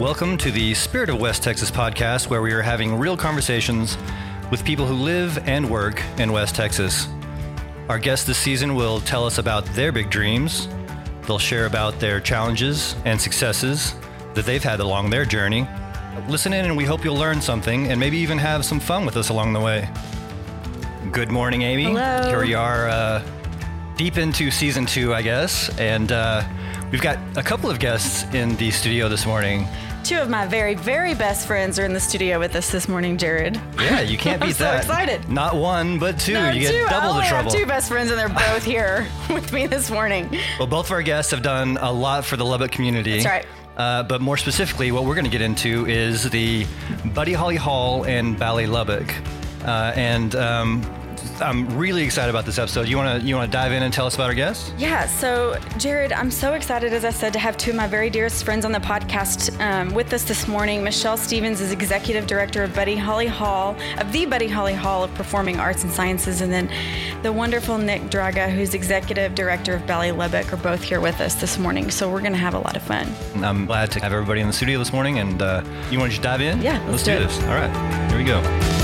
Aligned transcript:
Welcome 0.00 0.38
to 0.38 0.50
the 0.50 0.72
Spirit 0.72 1.10
of 1.10 1.20
West 1.20 1.42
Texas 1.42 1.70
podcast, 1.70 2.30
where 2.30 2.40
we 2.40 2.54
are 2.54 2.62
having 2.62 2.98
real 2.98 3.18
conversations 3.18 3.98
with 4.50 4.64
people 4.64 4.86
who 4.86 4.94
live 4.94 5.36
and 5.46 5.68
work 5.68 6.02
in 6.16 6.32
West 6.32 6.54
Texas. 6.54 7.06
Our 7.90 7.98
guests 7.98 8.26
this 8.26 8.38
season 8.38 8.74
will 8.74 9.02
tell 9.02 9.26
us 9.26 9.36
about 9.36 9.66
their 9.74 9.92
big 9.92 10.08
dreams. 10.08 10.68
They'll 11.26 11.38
share 11.38 11.66
about 11.66 12.00
their 12.00 12.18
challenges 12.18 12.96
and 13.04 13.20
successes 13.20 13.94
that 14.32 14.46
they've 14.46 14.64
had 14.64 14.80
along 14.80 15.10
their 15.10 15.26
journey. 15.26 15.68
Listen 16.30 16.54
in, 16.54 16.64
and 16.64 16.78
we 16.78 16.86
hope 16.86 17.04
you'll 17.04 17.18
learn 17.18 17.42
something 17.42 17.88
and 17.88 18.00
maybe 18.00 18.16
even 18.16 18.38
have 18.38 18.64
some 18.64 18.80
fun 18.80 19.04
with 19.04 19.18
us 19.18 19.28
along 19.28 19.52
the 19.52 19.60
way. 19.60 19.86
Good 21.12 21.30
morning, 21.30 21.60
Amy. 21.60 21.84
Hello. 21.84 22.26
Here 22.26 22.40
we 22.40 22.54
are, 22.54 22.88
uh, 22.88 23.22
deep 23.98 24.16
into 24.16 24.50
season 24.50 24.86
two, 24.86 25.12
I 25.12 25.20
guess, 25.20 25.68
and 25.78 26.10
uh, 26.10 26.42
we've 26.90 27.02
got 27.02 27.18
a 27.36 27.42
couple 27.42 27.70
of 27.70 27.78
guests 27.78 28.22
in 28.32 28.56
the 28.56 28.70
studio 28.70 29.06
this 29.06 29.26
morning. 29.26 29.68
Two 30.10 30.18
of 30.18 30.28
my 30.28 30.44
very, 30.44 30.74
very 30.74 31.14
best 31.14 31.46
friends 31.46 31.78
are 31.78 31.84
in 31.84 31.92
the 31.92 32.00
studio 32.00 32.40
with 32.40 32.56
us 32.56 32.72
this 32.72 32.88
morning, 32.88 33.16
Jared. 33.16 33.54
Yeah, 33.78 34.00
you 34.00 34.18
can't 34.18 34.40
beat 34.42 34.46
I'm 34.46 34.48
beat 34.48 34.56
so 34.56 34.72
excited. 34.72 35.28
Not 35.28 35.54
one, 35.54 36.00
but 36.00 36.18
two. 36.18 36.32
No, 36.32 36.50
you 36.50 36.62
get 36.62 36.72
two. 36.72 36.84
I 36.84 36.88
double 36.88 37.14
the 37.14 37.22
trouble. 37.22 37.52
have 37.52 37.60
two 37.60 37.64
best 37.64 37.88
friends, 37.88 38.10
and 38.10 38.18
they're 38.18 38.28
both 38.28 38.64
here 38.64 39.06
with 39.30 39.52
me 39.52 39.68
this 39.68 39.88
morning. 39.88 40.28
Well, 40.58 40.66
both 40.66 40.86
of 40.86 40.90
our 40.90 41.02
guests 41.02 41.30
have 41.30 41.42
done 41.42 41.78
a 41.80 41.92
lot 41.92 42.24
for 42.24 42.36
the 42.36 42.44
Lubbock 42.44 42.72
community. 42.72 43.22
That's 43.22 43.24
right. 43.24 43.46
Uh, 43.76 44.02
but 44.02 44.20
more 44.20 44.36
specifically, 44.36 44.90
what 44.90 45.04
we're 45.04 45.14
going 45.14 45.26
to 45.26 45.30
get 45.30 45.42
into 45.42 45.86
is 45.86 46.28
the 46.28 46.66
Buddy 47.14 47.32
Holly 47.32 47.54
Hall 47.54 48.04
and 48.04 48.36
Ballet 48.36 48.66
Lubbock. 48.66 49.14
Uh, 49.64 49.92
and 49.94 50.34
um, 50.34 50.82
I'm 51.40 51.76
really 51.76 52.02
excited 52.02 52.30
about 52.30 52.44
this 52.44 52.58
episode. 52.58 52.88
You 52.88 52.96
want 52.96 53.20
to 53.20 53.26
you 53.26 53.36
want 53.36 53.50
to 53.50 53.56
dive 53.56 53.72
in 53.72 53.82
and 53.82 53.92
tell 53.92 54.06
us 54.06 54.14
about 54.14 54.28
our 54.28 54.34
guests? 54.34 54.72
Yeah, 54.78 55.06
so 55.06 55.58
Jared, 55.78 56.12
I'm 56.12 56.30
so 56.30 56.54
excited, 56.54 56.92
as 56.92 57.04
I 57.04 57.10
said, 57.10 57.32
to 57.32 57.38
have 57.38 57.56
two 57.56 57.70
of 57.70 57.76
my 57.76 57.86
very 57.86 58.10
dearest 58.10 58.44
friends 58.44 58.64
on 58.64 58.72
the 58.72 58.78
podcast 58.78 59.58
um, 59.60 59.94
with 59.94 60.12
us 60.12 60.24
this 60.24 60.46
morning. 60.48 60.82
Michelle 60.82 61.16
Stevens 61.16 61.60
is 61.60 61.72
executive 61.72 62.26
director 62.26 62.62
of 62.62 62.74
Buddy 62.74 62.96
Holly 62.96 63.26
Hall, 63.26 63.76
of 63.98 64.12
the 64.12 64.26
Buddy 64.26 64.48
Holly 64.48 64.74
Hall 64.74 65.04
of 65.04 65.14
Performing 65.14 65.58
Arts 65.58 65.82
and 65.82 65.92
Sciences, 65.92 66.40
and 66.40 66.52
then 66.52 66.70
the 67.22 67.32
wonderful 67.32 67.78
Nick 67.78 68.02
Draga, 68.02 68.50
who's 68.50 68.74
executive 68.74 69.34
director 69.34 69.74
of 69.74 69.86
Ballet 69.86 70.12
Lubbock, 70.12 70.52
are 70.52 70.56
both 70.56 70.82
here 70.82 71.00
with 71.00 71.20
us 71.20 71.34
this 71.34 71.58
morning. 71.58 71.90
So 71.90 72.10
we're 72.10 72.20
going 72.20 72.32
to 72.32 72.38
have 72.38 72.54
a 72.54 72.60
lot 72.60 72.76
of 72.76 72.82
fun. 72.82 73.12
I'm 73.36 73.66
glad 73.66 73.90
to 73.92 74.00
have 74.00 74.12
everybody 74.12 74.40
in 74.40 74.46
the 74.46 74.52
studio 74.52 74.78
this 74.78 74.92
morning. 74.92 75.18
And 75.18 75.40
uh, 75.40 75.62
you 75.90 75.98
want 75.98 76.10
to 76.10 76.16
just 76.16 76.22
dive 76.22 76.40
in? 76.40 76.60
Yeah, 76.62 76.84
let's 76.88 77.02
do, 77.02 77.18
do 77.18 77.26
this. 77.26 77.38
All 77.42 77.54
right, 77.54 78.10
here 78.10 78.18
we 78.18 78.24
go. 78.24 78.79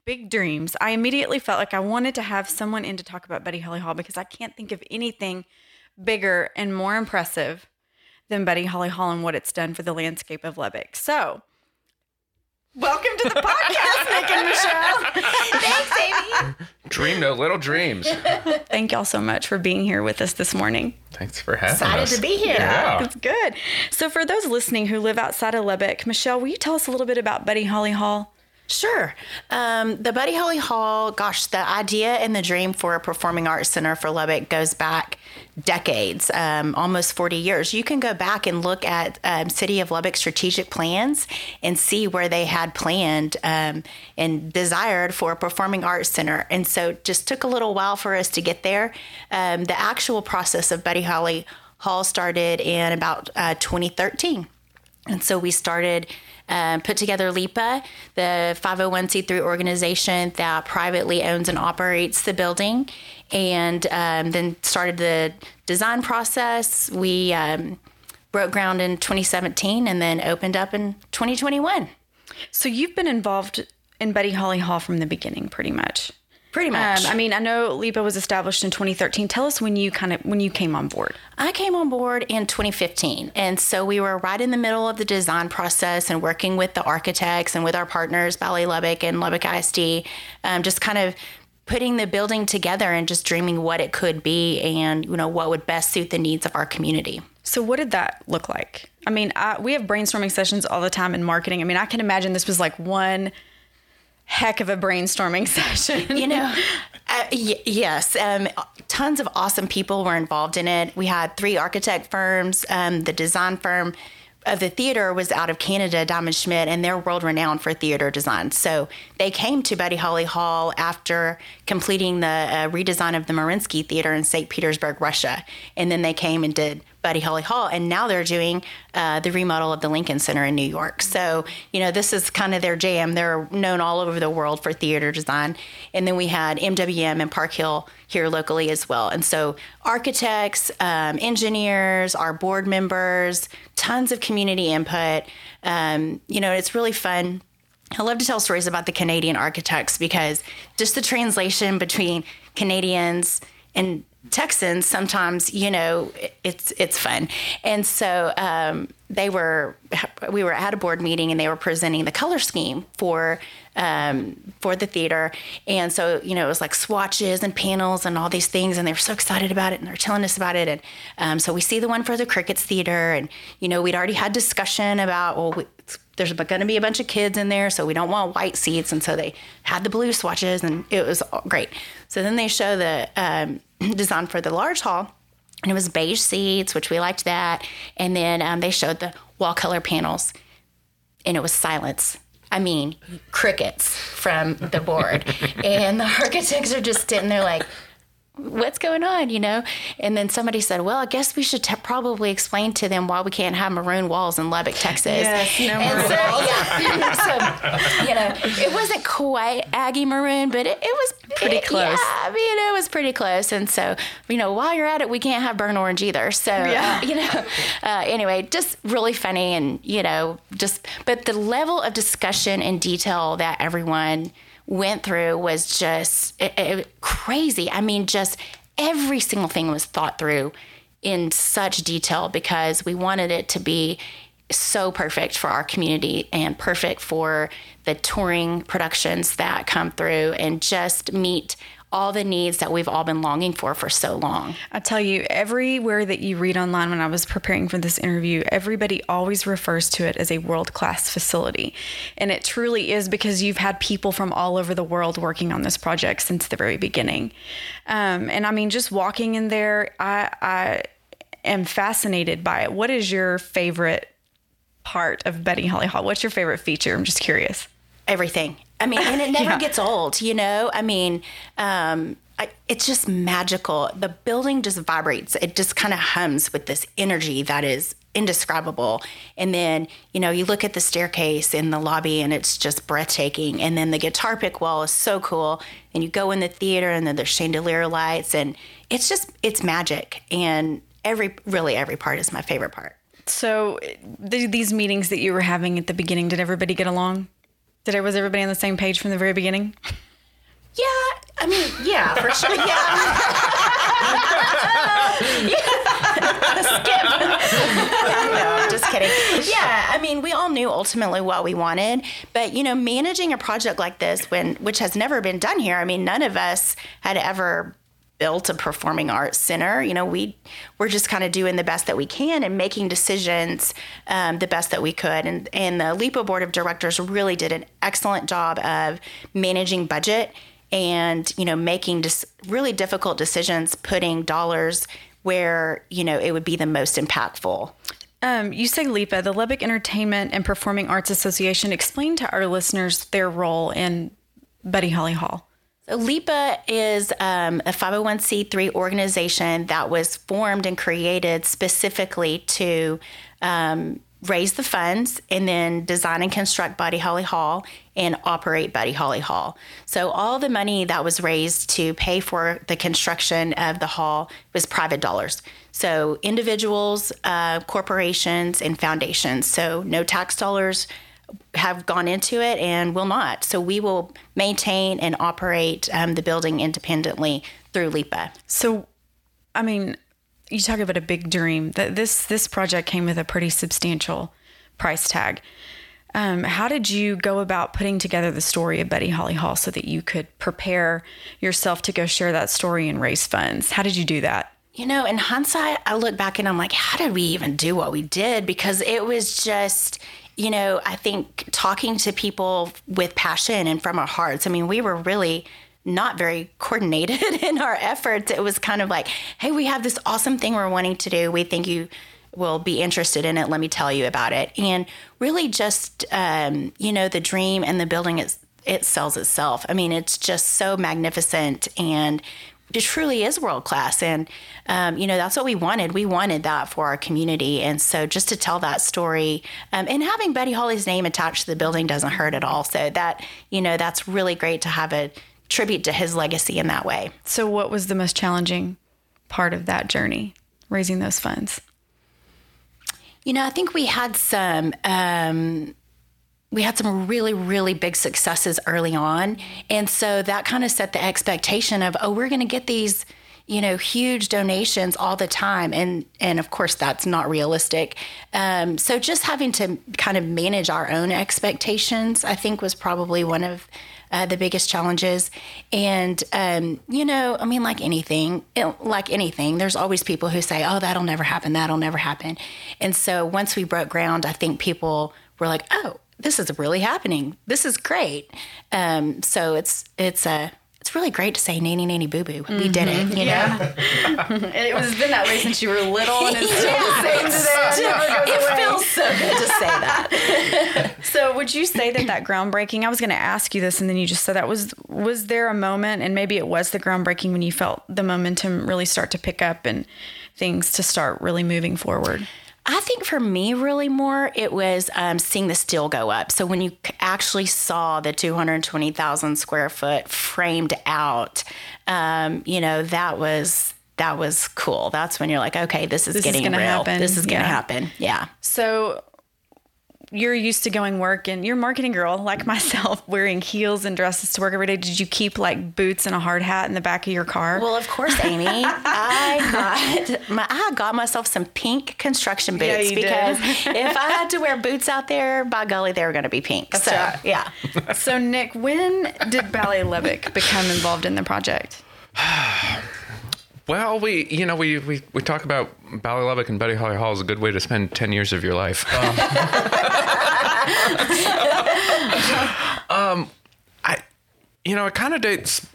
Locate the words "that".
60.35-60.65, 97.91-98.23, 187.25-187.67, 223.37-223.57, 239.37-239.65, 242.57-242.71, 246.05-246.19, 277.43-277.63, 295.09-295.19, 321.87-321.97, 324.69-324.83, 349.67-349.89, 360.85-361.03, 381.71-381.95, 389.71-389.85, 392.33-392.49, 394.21-394.51, 426.43-426.69, 428.59-428.81, 432.89-433.25, 436.67-436.85, 439.67-439.87, 450.21-450.45, 485.11-485.27, 489.67-490.95, 491.91-492.07, 492.07-492.23, 494.37-494.47, 512.83-513.17, 513.97-514.17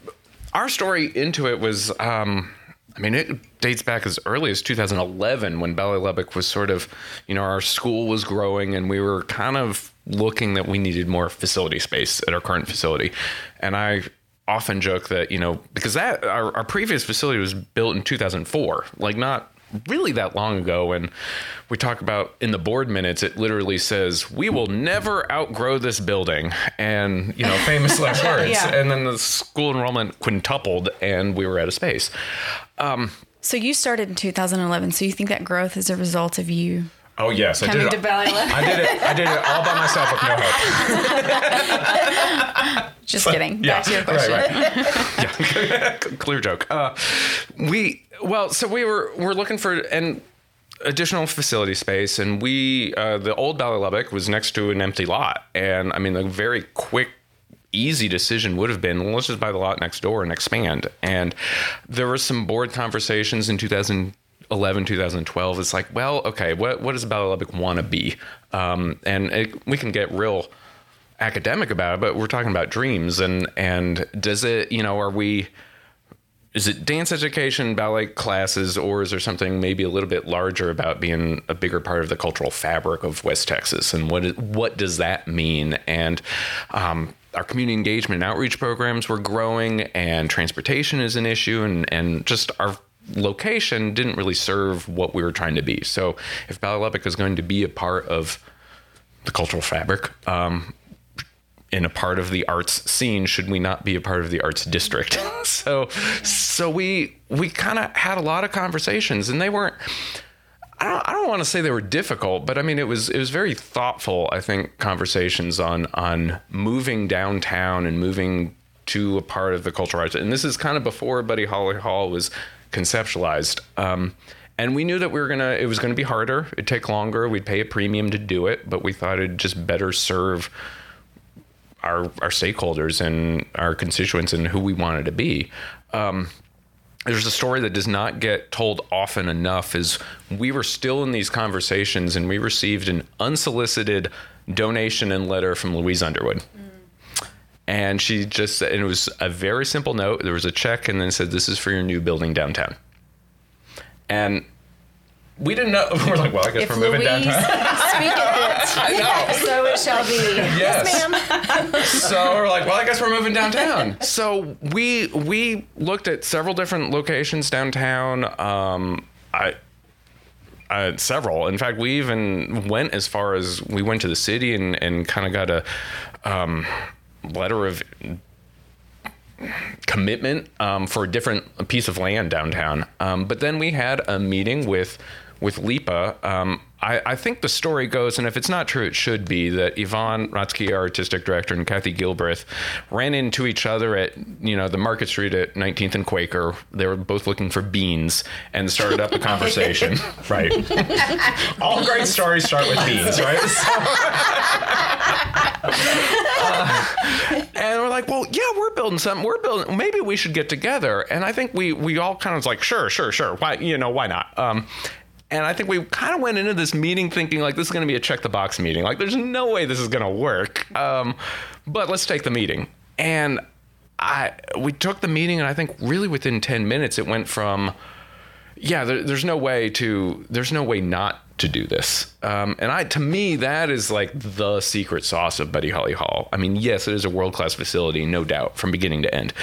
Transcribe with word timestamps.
our 0.53 0.69
story 0.69 1.11
into 1.13 1.47
it 1.47 1.59
was, 1.59 1.91
um, 1.99 2.53
I 2.95 2.99
mean, 2.99 3.15
it 3.15 3.59
dates 3.59 3.81
back 3.81 4.05
as 4.05 4.17
early 4.25 4.49
as 4.51 4.61
2011 4.61 5.59
when 5.59 5.73
Ballet 5.73 5.97
Lubbock 5.97 6.35
was 6.35 6.47
sort 6.47 6.69
of, 6.69 6.87
you 7.27 7.35
know, 7.35 7.41
our 7.41 7.59
school 7.59 8.07
was 8.07 8.23
growing 8.23 8.75
and 8.75 8.89
we 8.89 9.01
were 9.01 9.23
kind 9.23 9.57
of 9.57 9.91
looking 10.05 10.53
that 10.53 10.67
we 10.67 10.77
needed 10.77 11.07
more 11.07 11.27
facility 11.27 11.79
space 11.79 12.21
at 12.27 12.33
our 12.33 12.41
current 12.41 12.67
facility. 12.67 13.11
And 13.59 13.75
I 13.75 14.03
often 14.47 14.81
joke 14.81 15.09
that, 15.09 15.31
you 15.31 15.39
know, 15.39 15.59
because 15.73 15.93
that, 15.93 16.23
our, 16.23 16.55
our 16.55 16.63
previous 16.63 17.03
facility 17.03 17.39
was 17.39 17.53
built 17.53 17.95
in 17.95 18.01
2004, 18.03 18.85
like 18.97 19.17
not 19.17 19.51
really 19.87 20.13
that 20.13 20.35
long 20.35 20.57
ago. 20.57 20.93
And 20.93 21.09
we 21.69 21.77
talk 21.77 22.01
about 22.01 22.35
in 22.39 22.51
the 22.51 22.57
board 22.57 22.89
minutes, 22.89 23.23
it 23.23 23.37
literally 23.37 23.77
says, 23.77 24.31
we 24.31 24.49
will 24.49 24.67
never 24.67 25.29
outgrow 25.31 25.77
this 25.77 25.99
building. 25.99 26.51
And, 26.77 27.37
you 27.37 27.45
know, 27.45 27.57
famous 27.59 27.99
last 28.01 28.23
words. 28.23 28.51
Yeah. 28.51 28.73
And 28.73 28.89
then 28.89 29.03
the 29.03 29.17
school 29.17 29.71
enrollment 29.71 30.19
quintupled 30.19 30.89
and 31.01 31.35
we 31.35 31.45
were 31.45 31.59
out 31.59 31.67
of 31.67 31.73
space. 31.73 32.09
Um, 32.77 33.11
so 33.41 33.57
you 33.57 33.73
started 33.73 34.09
in 34.09 34.15
2011 34.15 34.91
so 34.91 35.05
you 35.05 35.11
think 35.11 35.29
that 35.29 35.43
growth 35.43 35.77
is 35.77 35.89
a 35.89 35.95
result 35.95 36.37
of 36.37 36.49
you 36.49 36.85
Oh 37.19 37.31
yes, 37.31 37.63
I 37.63 37.73
did 37.73 37.81
it. 37.81 38.05
I 38.05 38.65
did 38.65 38.79
it. 38.79 39.01
I 39.01 39.13
did 39.13 39.27
it 39.27 39.45
all 39.45 39.63
by 39.63 39.73
myself 39.73 40.11
with 40.11 40.21
no 40.21 40.35
help. 40.37 40.53
just 43.05 43.27
kidding 43.27 43.61
back 43.61 43.83
to 43.85 43.93
your 43.93 44.03
question 44.03 44.33
Right, 44.33 44.51
right. 44.51 44.77
yeah, 45.69 45.97
clear 45.97 46.39
joke. 46.39 46.67
Uh, 46.69 46.95
we 47.57 48.03
well, 48.21 48.49
so 48.49 48.67
we 48.67 48.83
were 48.83 49.11
we're 49.17 49.33
looking 49.33 49.57
for 49.57 49.79
an 49.79 50.21
additional 50.85 51.25
facility 51.25 51.73
space, 51.73 52.19
and 52.19 52.39
we 52.41 52.93
uh, 52.95 53.17
the 53.17 53.33
old 53.33 53.57
Ballet 53.57 53.79
Lubbock 53.79 54.11
was 54.11 54.29
next 54.29 54.51
to 54.51 54.69
an 54.69 54.81
empty 54.81 55.05
lot, 55.05 55.45
and 55.55 55.91
I 55.93 55.99
mean 55.99 56.15
a 56.15 56.23
very 56.23 56.63
quick. 56.73 57.09
Easy 57.73 58.07
decision 58.07 58.55
would 58.55 58.69
have 58.69 58.79
been 58.79 59.11
let's 59.11 59.27
just 59.27 59.41
buy 59.41 59.51
the 59.51 59.57
lot 59.57 59.81
next 59.81 59.99
door 59.99 60.23
and 60.23 60.31
expand. 60.31 60.87
And 61.03 61.35
there 61.87 62.07
were 62.07 62.17
some 62.17 62.47
board 62.47 62.71
conversations 62.71 63.49
in 63.49 63.57
2011, 64.49 64.85
2012. 64.85 65.59
It's 65.59 65.73
like, 65.73 65.87
well, 65.93 66.21
okay, 66.25 66.53
what 66.53 66.81
what 66.81 66.93
does 66.93 67.05
Lubbock 67.05 67.53
want 67.53 67.77
to 67.77 67.83
be? 67.83 68.15
Um, 68.53 68.99
and 69.05 69.31
it, 69.31 69.67
we 69.67 69.77
can 69.77 69.91
get 69.91 70.11
real 70.11 70.47
academic 71.19 71.69
about 71.69 71.95
it, 71.95 72.01
but 72.01 72.15
we're 72.15 72.27
talking 72.27 72.51
about 72.51 72.69
dreams 72.69 73.19
and 73.19 73.49
and 73.57 74.05
does 74.19 74.43
it 74.43 74.71
you 74.71 74.83
know 74.83 74.99
are 74.99 75.09
we 75.09 75.47
is 76.53 76.67
it 76.67 76.85
dance 76.85 77.11
education, 77.11 77.75
ballet 77.75 78.07
classes, 78.07 78.79
or 78.79 79.03
is 79.03 79.11
there 79.11 79.19
something 79.19 79.59
maybe 79.59 79.83
a 79.83 79.89
little 79.89 80.09
bit 80.09 80.27
larger 80.27 80.71
about 80.71 80.99
being 80.99 81.43
a 81.47 81.53
bigger 81.53 81.79
part 81.79 82.01
of 82.01 82.09
the 82.09 82.15
cultural 82.15 82.49
fabric 82.49 83.03
of 83.03 83.23
West 83.23 83.47
Texas, 83.47 83.93
and 83.93 84.09
what 84.09 84.37
what 84.39 84.75
does 84.75 84.97
that 84.97 85.27
mean? 85.27 85.77
And 85.85 86.19
um, 86.71 87.13
our 87.35 87.43
community 87.43 87.73
engagement 87.73 88.23
and 88.23 88.31
outreach 88.31 88.57
programs 88.57 89.07
were 89.07 89.19
growing, 89.19 89.81
and 89.93 90.31
transportation 90.31 90.99
is 90.99 91.15
an 91.15 91.27
issue, 91.27 91.61
and 91.63 91.91
and 91.93 92.25
just 92.25 92.51
our 92.59 92.77
location 93.15 93.93
didn't 93.93 94.17
really 94.17 94.33
serve 94.33 94.87
what 94.89 95.13
we 95.13 95.23
were 95.23 95.31
trying 95.31 95.55
to 95.55 95.61
be. 95.61 95.83
So 95.83 96.15
if 96.49 96.61
Lubbock 96.61 97.05
is 97.05 97.15
going 97.15 97.35
to 97.37 97.41
be 97.41 97.63
a 97.63 97.69
part 97.69 98.07
of 98.07 98.43
the 99.25 99.31
cultural 99.31 99.61
fabric, 99.61 100.11
um, 100.27 100.73
in 101.71 101.83
a 101.83 101.89
part 101.89 102.17
of 102.17 102.29
the 102.29 102.47
arts 102.47 102.89
scene 102.89 103.25
should 103.25 103.49
we 103.49 103.59
not 103.59 103.83
be 103.83 103.95
a 103.95 104.01
part 104.01 104.21
of 104.21 104.31
the 104.31 104.39
arts 104.41 104.63
district 104.63 105.19
so 105.43 105.89
so 106.23 106.69
we 106.69 107.17
we 107.27 107.49
kind 107.49 107.77
of 107.77 107.93
had 107.93 108.17
a 108.17 108.21
lot 108.21 108.45
of 108.45 108.53
conversations 108.53 109.27
and 109.27 109.41
they 109.41 109.49
weren't 109.49 109.75
I 110.79 110.85
don't, 110.85 111.09
I 111.09 111.11
don't 111.11 111.27
want 111.27 111.39
to 111.41 111.45
say 111.45 111.61
they 111.61 111.71
were 111.71 111.81
difficult, 111.81 112.45
but 112.45 112.57
I 112.57 112.61
mean 112.61 112.77
it 112.77 112.87
was 112.87 113.09
it 113.09 113.17
was 113.17 113.31
very 113.31 113.55
thoughtful. 113.55 114.29
I 114.31 114.41
think 114.41 114.77
conversations 114.77 115.59
on 115.59 115.87
on 115.95 116.39
moving 116.49 117.07
downtown 117.07 117.85
and 117.85 117.99
moving 117.99 118.55
to 118.87 119.17
a 119.17 119.21
part 119.21 119.53
of 119.53 119.63
the 119.63 119.71
cultural 119.71 120.01
arts, 120.01 120.13
and 120.13 120.31
this 120.31 120.45
is 120.45 120.55
kind 120.55 120.77
of 120.77 120.83
before 120.83 121.23
Buddy 121.23 121.45
Holly 121.45 121.77
Hall 121.77 122.11
was 122.11 122.29
conceptualized. 122.71 123.61
Um, 123.77 124.15
and 124.57 124.75
we 124.75 124.83
knew 124.83 124.99
that 124.99 125.11
we 125.11 125.19
were 125.19 125.27
gonna 125.27 125.51
it 125.51 125.67
was 125.67 125.79
gonna 125.79 125.93
be 125.93 126.03
harder. 126.03 126.47
It'd 126.53 126.67
take 126.67 126.89
longer. 126.89 127.29
We'd 127.29 127.45
pay 127.45 127.59
a 127.59 127.65
premium 127.65 128.09
to 128.11 128.17
do 128.17 128.47
it, 128.47 128.69
but 128.69 128.83
we 128.83 128.93
thought 128.93 129.19
it'd 129.19 129.37
just 129.37 129.67
better 129.67 129.91
serve 129.91 130.49
our 131.83 132.05
our 132.21 132.29
stakeholders 132.29 132.99
and 132.99 133.45
our 133.55 133.75
constituents 133.75 134.33
and 134.33 134.47
who 134.47 134.59
we 134.59 134.73
wanted 134.73 135.05
to 135.05 135.11
be. 135.11 135.51
Um, 135.93 136.29
there's 137.05 137.25
a 137.25 137.31
story 137.31 137.61
that 137.61 137.71
does 137.71 137.87
not 137.87 138.19
get 138.19 138.51
told 138.51 138.85
often 138.91 139.29
enough 139.29 139.75
is 139.75 139.97
we 140.29 140.51
were 140.51 140.63
still 140.63 141.03
in 141.03 141.11
these 141.11 141.29
conversations 141.29 142.17
and 142.17 142.27
we 142.27 142.37
received 142.37 142.89
an 142.89 143.07
unsolicited 143.19 144.11
donation 144.53 145.11
and 145.11 145.29
letter 145.29 145.55
from 145.55 145.75
Louise 145.75 146.03
Underwood. 146.03 146.43
And 147.67 148.01
she 148.01 148.25
just 148.25 148.61
and 148.61 148.81
it 148.81 148.85
was 148.85 149.09
a 149.19 149.27
very 149.29 149.65
simple 149.65 149.93
note. 149.93 150.23
There 150.23 150.33
was 150.33 150.45
a 150.45 150.51
check 150.51 150.87
and 150.87 151.01
then 151.01 151.11
said 151.11 151.31
this 151.31 151.49
is 151.49 151.59
for 151.59 151.71
your 151.71 151.83
new 151.83 151.99
building 151.99 152.33
downtown. 152.33 152.75
And 154.09 154.45
we 155.37 155.53
didn't 155.53 155.73
know. 155.73 155.87
We're 156.07 156.15
like, 156.15 156.33
well, 156.33 156.47
I 156.47 156.51
guess 156.51 156.63
If 156.63 156.69
we're 156.69 156.77
moving 156.77 157.01
Louise 157.01 157.25
downtown. 157.25 157.33
speaketh 157.89 158.17
I 158.77 158.97
know. 158.97 159.33
so 159.45 159.65
it 159.65 159.79
shall 159.79 160.03
be. 160.05 160.13
Yes. 160.57 161.09
ma'am. 161.09 161.83
so 161.83 162.35
we're 162.35 162.49
like, 162.49 162.65
well, 162.65 162.75
I 162.75 162.85
guess 162.85 162.99
we're 163.01 163.09
moving 163.09 163.33
downtown. 163.33 163.99
so 164.01 164.57
we 164.61 165.07
we 165.07 165.65
looked 165.77 166.07
at 166.07 166.23
several 166.23 166.53
different 166.53 166.91
locations 166.91 167.49
downtown. 167.49 168.25
Um, 168.39 169.05
I. 169.33 169.55
Uh, 170.69 170.97
several. 170.97 171.47
In 171.47 171.57
fact, 171.57 171.77
we 171.77 171.97
even 171.97 172.67
went 172.67 172.93
as 172.93 173.07
far 173.07 173.35
as 173.35 173.61
we 173.67 173.81
went 173.81 174.01
to 174.01 174.09
the 174.09 174.17
city 174.17 174.53
and, 174.53 174.81
and 174.83 175.07
kind 175.07 175.25
of 175.25 175.31
got 175.31 175.49
a 175.49 175.63
um, 176.29 176.65
letter 177.27 177.65
of 177.65 177.83
commitment 179.85 180.49
um, 180.59 180.87
for 180.87 181.03
a 181.03 181.11
different 181.11 181.67
piece 181.67 181.87
of 181.87 181.97
land 181.97 182.31
downtown. 182.31 182.85
Um, 182.99 183.25
but 183.25 183.39
then 183.39 183.59
we 183.59 183.71
had 183.71 184.01
a 184.07 184.19
meeting 184.19 184.65
with 184.65 184.97
with 185.39 185.57
LEPA. 185.59 186.15
I, 186.81 187.01
I 187.05 187.15
think 187.15 187.41
the 187.41 187.49
story 187.49 187.87
goes, 187.87 188.19
and 188.19 188.27
if 188.27 188.37
it's 188.37 188.49
not 188.49 188.67
true, 188.67 188.85
it 188.85 188.95
should 188.95 189.25
be 189.27 189.49
that 189.49 189.77
Yvonne 189.79 190.29
Racz-Key, 190.29 190.71
our 190.73 190.81
artistic 190.81 191.25
director, 191.25 191.55
and 191.55 191.65
Kathy 191.65 191.93
Gilbreth 191.93 192.45
ran 192.91 193.15
into 193.15 193.47
each 193.47 193.65
other 193.65 193.95
at 193.95 194.13
you 194.41 194.55
know 194.55 194.67
the 194.67 194.77
Market 194.77 195.09
Street 195.09 195.33
at 195.33 195.55
19th 195.55 195.95
and 195.95 196.05
Quaker. 196.05 196.55
They 196.71 196.85
were 196.85 196.95
both 196.95 197.25
looking 197.25 197.49
for 197.49 197.61
beans 197.63 198.23
and 198.53 198.71
started 198.71 198.99
up 198.99 199.11
a 199.11 199.19
conversation. 199.19 199.97
right. 200.29 200.51
All 201.61 201.83
great 201.83 202.07
stories 202.07 202.45
start 202.45 202.67
with 202.67 202.85
beans, 202.85 203.19
right? 203.21 203.41
and 207.55 207.81
we're 207.81 207.89
like, 207.89 208.07
well, 208.07 208.25
yeah, 208.31 208.43
we're 208.55 208.73
building 208.75 208.99
something. 208.99 209.25
We're 209.25 209.41
building. 209.41 209.75
Maybe 209.77 209.99
we 210.01 210.15
should 210.15 210.33
get 210.33 210.47
together. 210.47 211.01
And 211.01 211.25
I 211.25 211.31
think 211.31 211.53
we 211.53 211.73
we 211.73 211.97
all 211.97 212.15
kind 212.15 212.35
of 212.35 212.39
was 212.39 212.45
like, 212.45 212.61
sure, 212.61 212.89
sure, 212.89 213.11
sure. 213.11 213.35
Why, 213.35 213.53
you 213.55 213.77
know, 213.77 213.89
why 213.89 214.05
not? 214.05 214.37
Um, 214.37 214.67
and 215.29 215.45
I 215.45 215.53
think 215.53 215.69
we 215.69 215.83
kind 215.85 216.15
of 216.15 216.21
went 216.21 216.37
into 216.37 216.53
this 216.53 216.73
meeting 216.73 217.09
thinking 217.09 217.41
like 217.41 217.55
this 217.55 217.67
is 217.67 217.71
going 217.71 217.85
to 217.85 217.91
be 217.91 217.95
a 217.95 217.99
check 217.99 218.21
the 218.21 218.29
box 218.29 218.59
meeting. 218.59 218.83
Like, 218.83 218.97
there's 218.97 219.15
no 219.15 219.51
way 219.51 219.65
this 219.65 219.79
is 219.79 219.87
going 219.87 220.03
to 220.03 220.09
work. 220.09 220.69
Um, 220.75 221.15
but 221.65 221.89
let's 221.89 222.05
take 222.05 222.23
the 222.23 222.31
meeting. 222.31 222.67
And 222.97 223.39
I 223.99 224.33
we 224.59 224.71
took 224.71 225.01
the 225.01 225.07
meeting, 225.07 225.39
and 225.39 225.47
I 225.47 225.53
think 225.53 225.75
really 225.79 226.07
within 226.07 226.39
ten 226.41 226.67
minutes, 226.67 226.97
it 226.97 227.07
went 227.07 227.27
from 227.27 227.73
yeah, 228.59 228.83
there, 228.83 229.03
there's 229.03 229.25
no 229.25 229.37
way 229.37 229.69
to 229.71 230.25
there's 230.29 230.51
no 230.51 230.63
way 230.63 230.81
not 230.81 231.23
to 231.39 231.47
do 231.47 231.67
this. 231.67 232.13
Um, 232.23 232.55
and 232.59 232.71
I 232.71 232.83
to 232.85 232.99
me 232.99 233.35
that 233.37 233.69
is 233.69 233.91
like 233.91 234.11
the 234.13 234.59
secret 234.61 235.03
sauce 235.03 235.39
of 235.39 235.51
Buddy 235.51 235.69
Holly 235.69 235.93
Hall. 235.93 236.29
I 236.31 236.37
mean, 236.37 236.55
yes, 236.55 236.87
it 236.87 236.93
is 236.93 237.05
a 237.05 237.09
world 237.09 237.33
class 237.33 237.53
facility, 237.53 238.05
no 238.05 238.23
doubt, 238.23 238.57
from 238.57 238.71
beginning 238.71 239.03
to 239.03 239.13
end. 239.13 239.33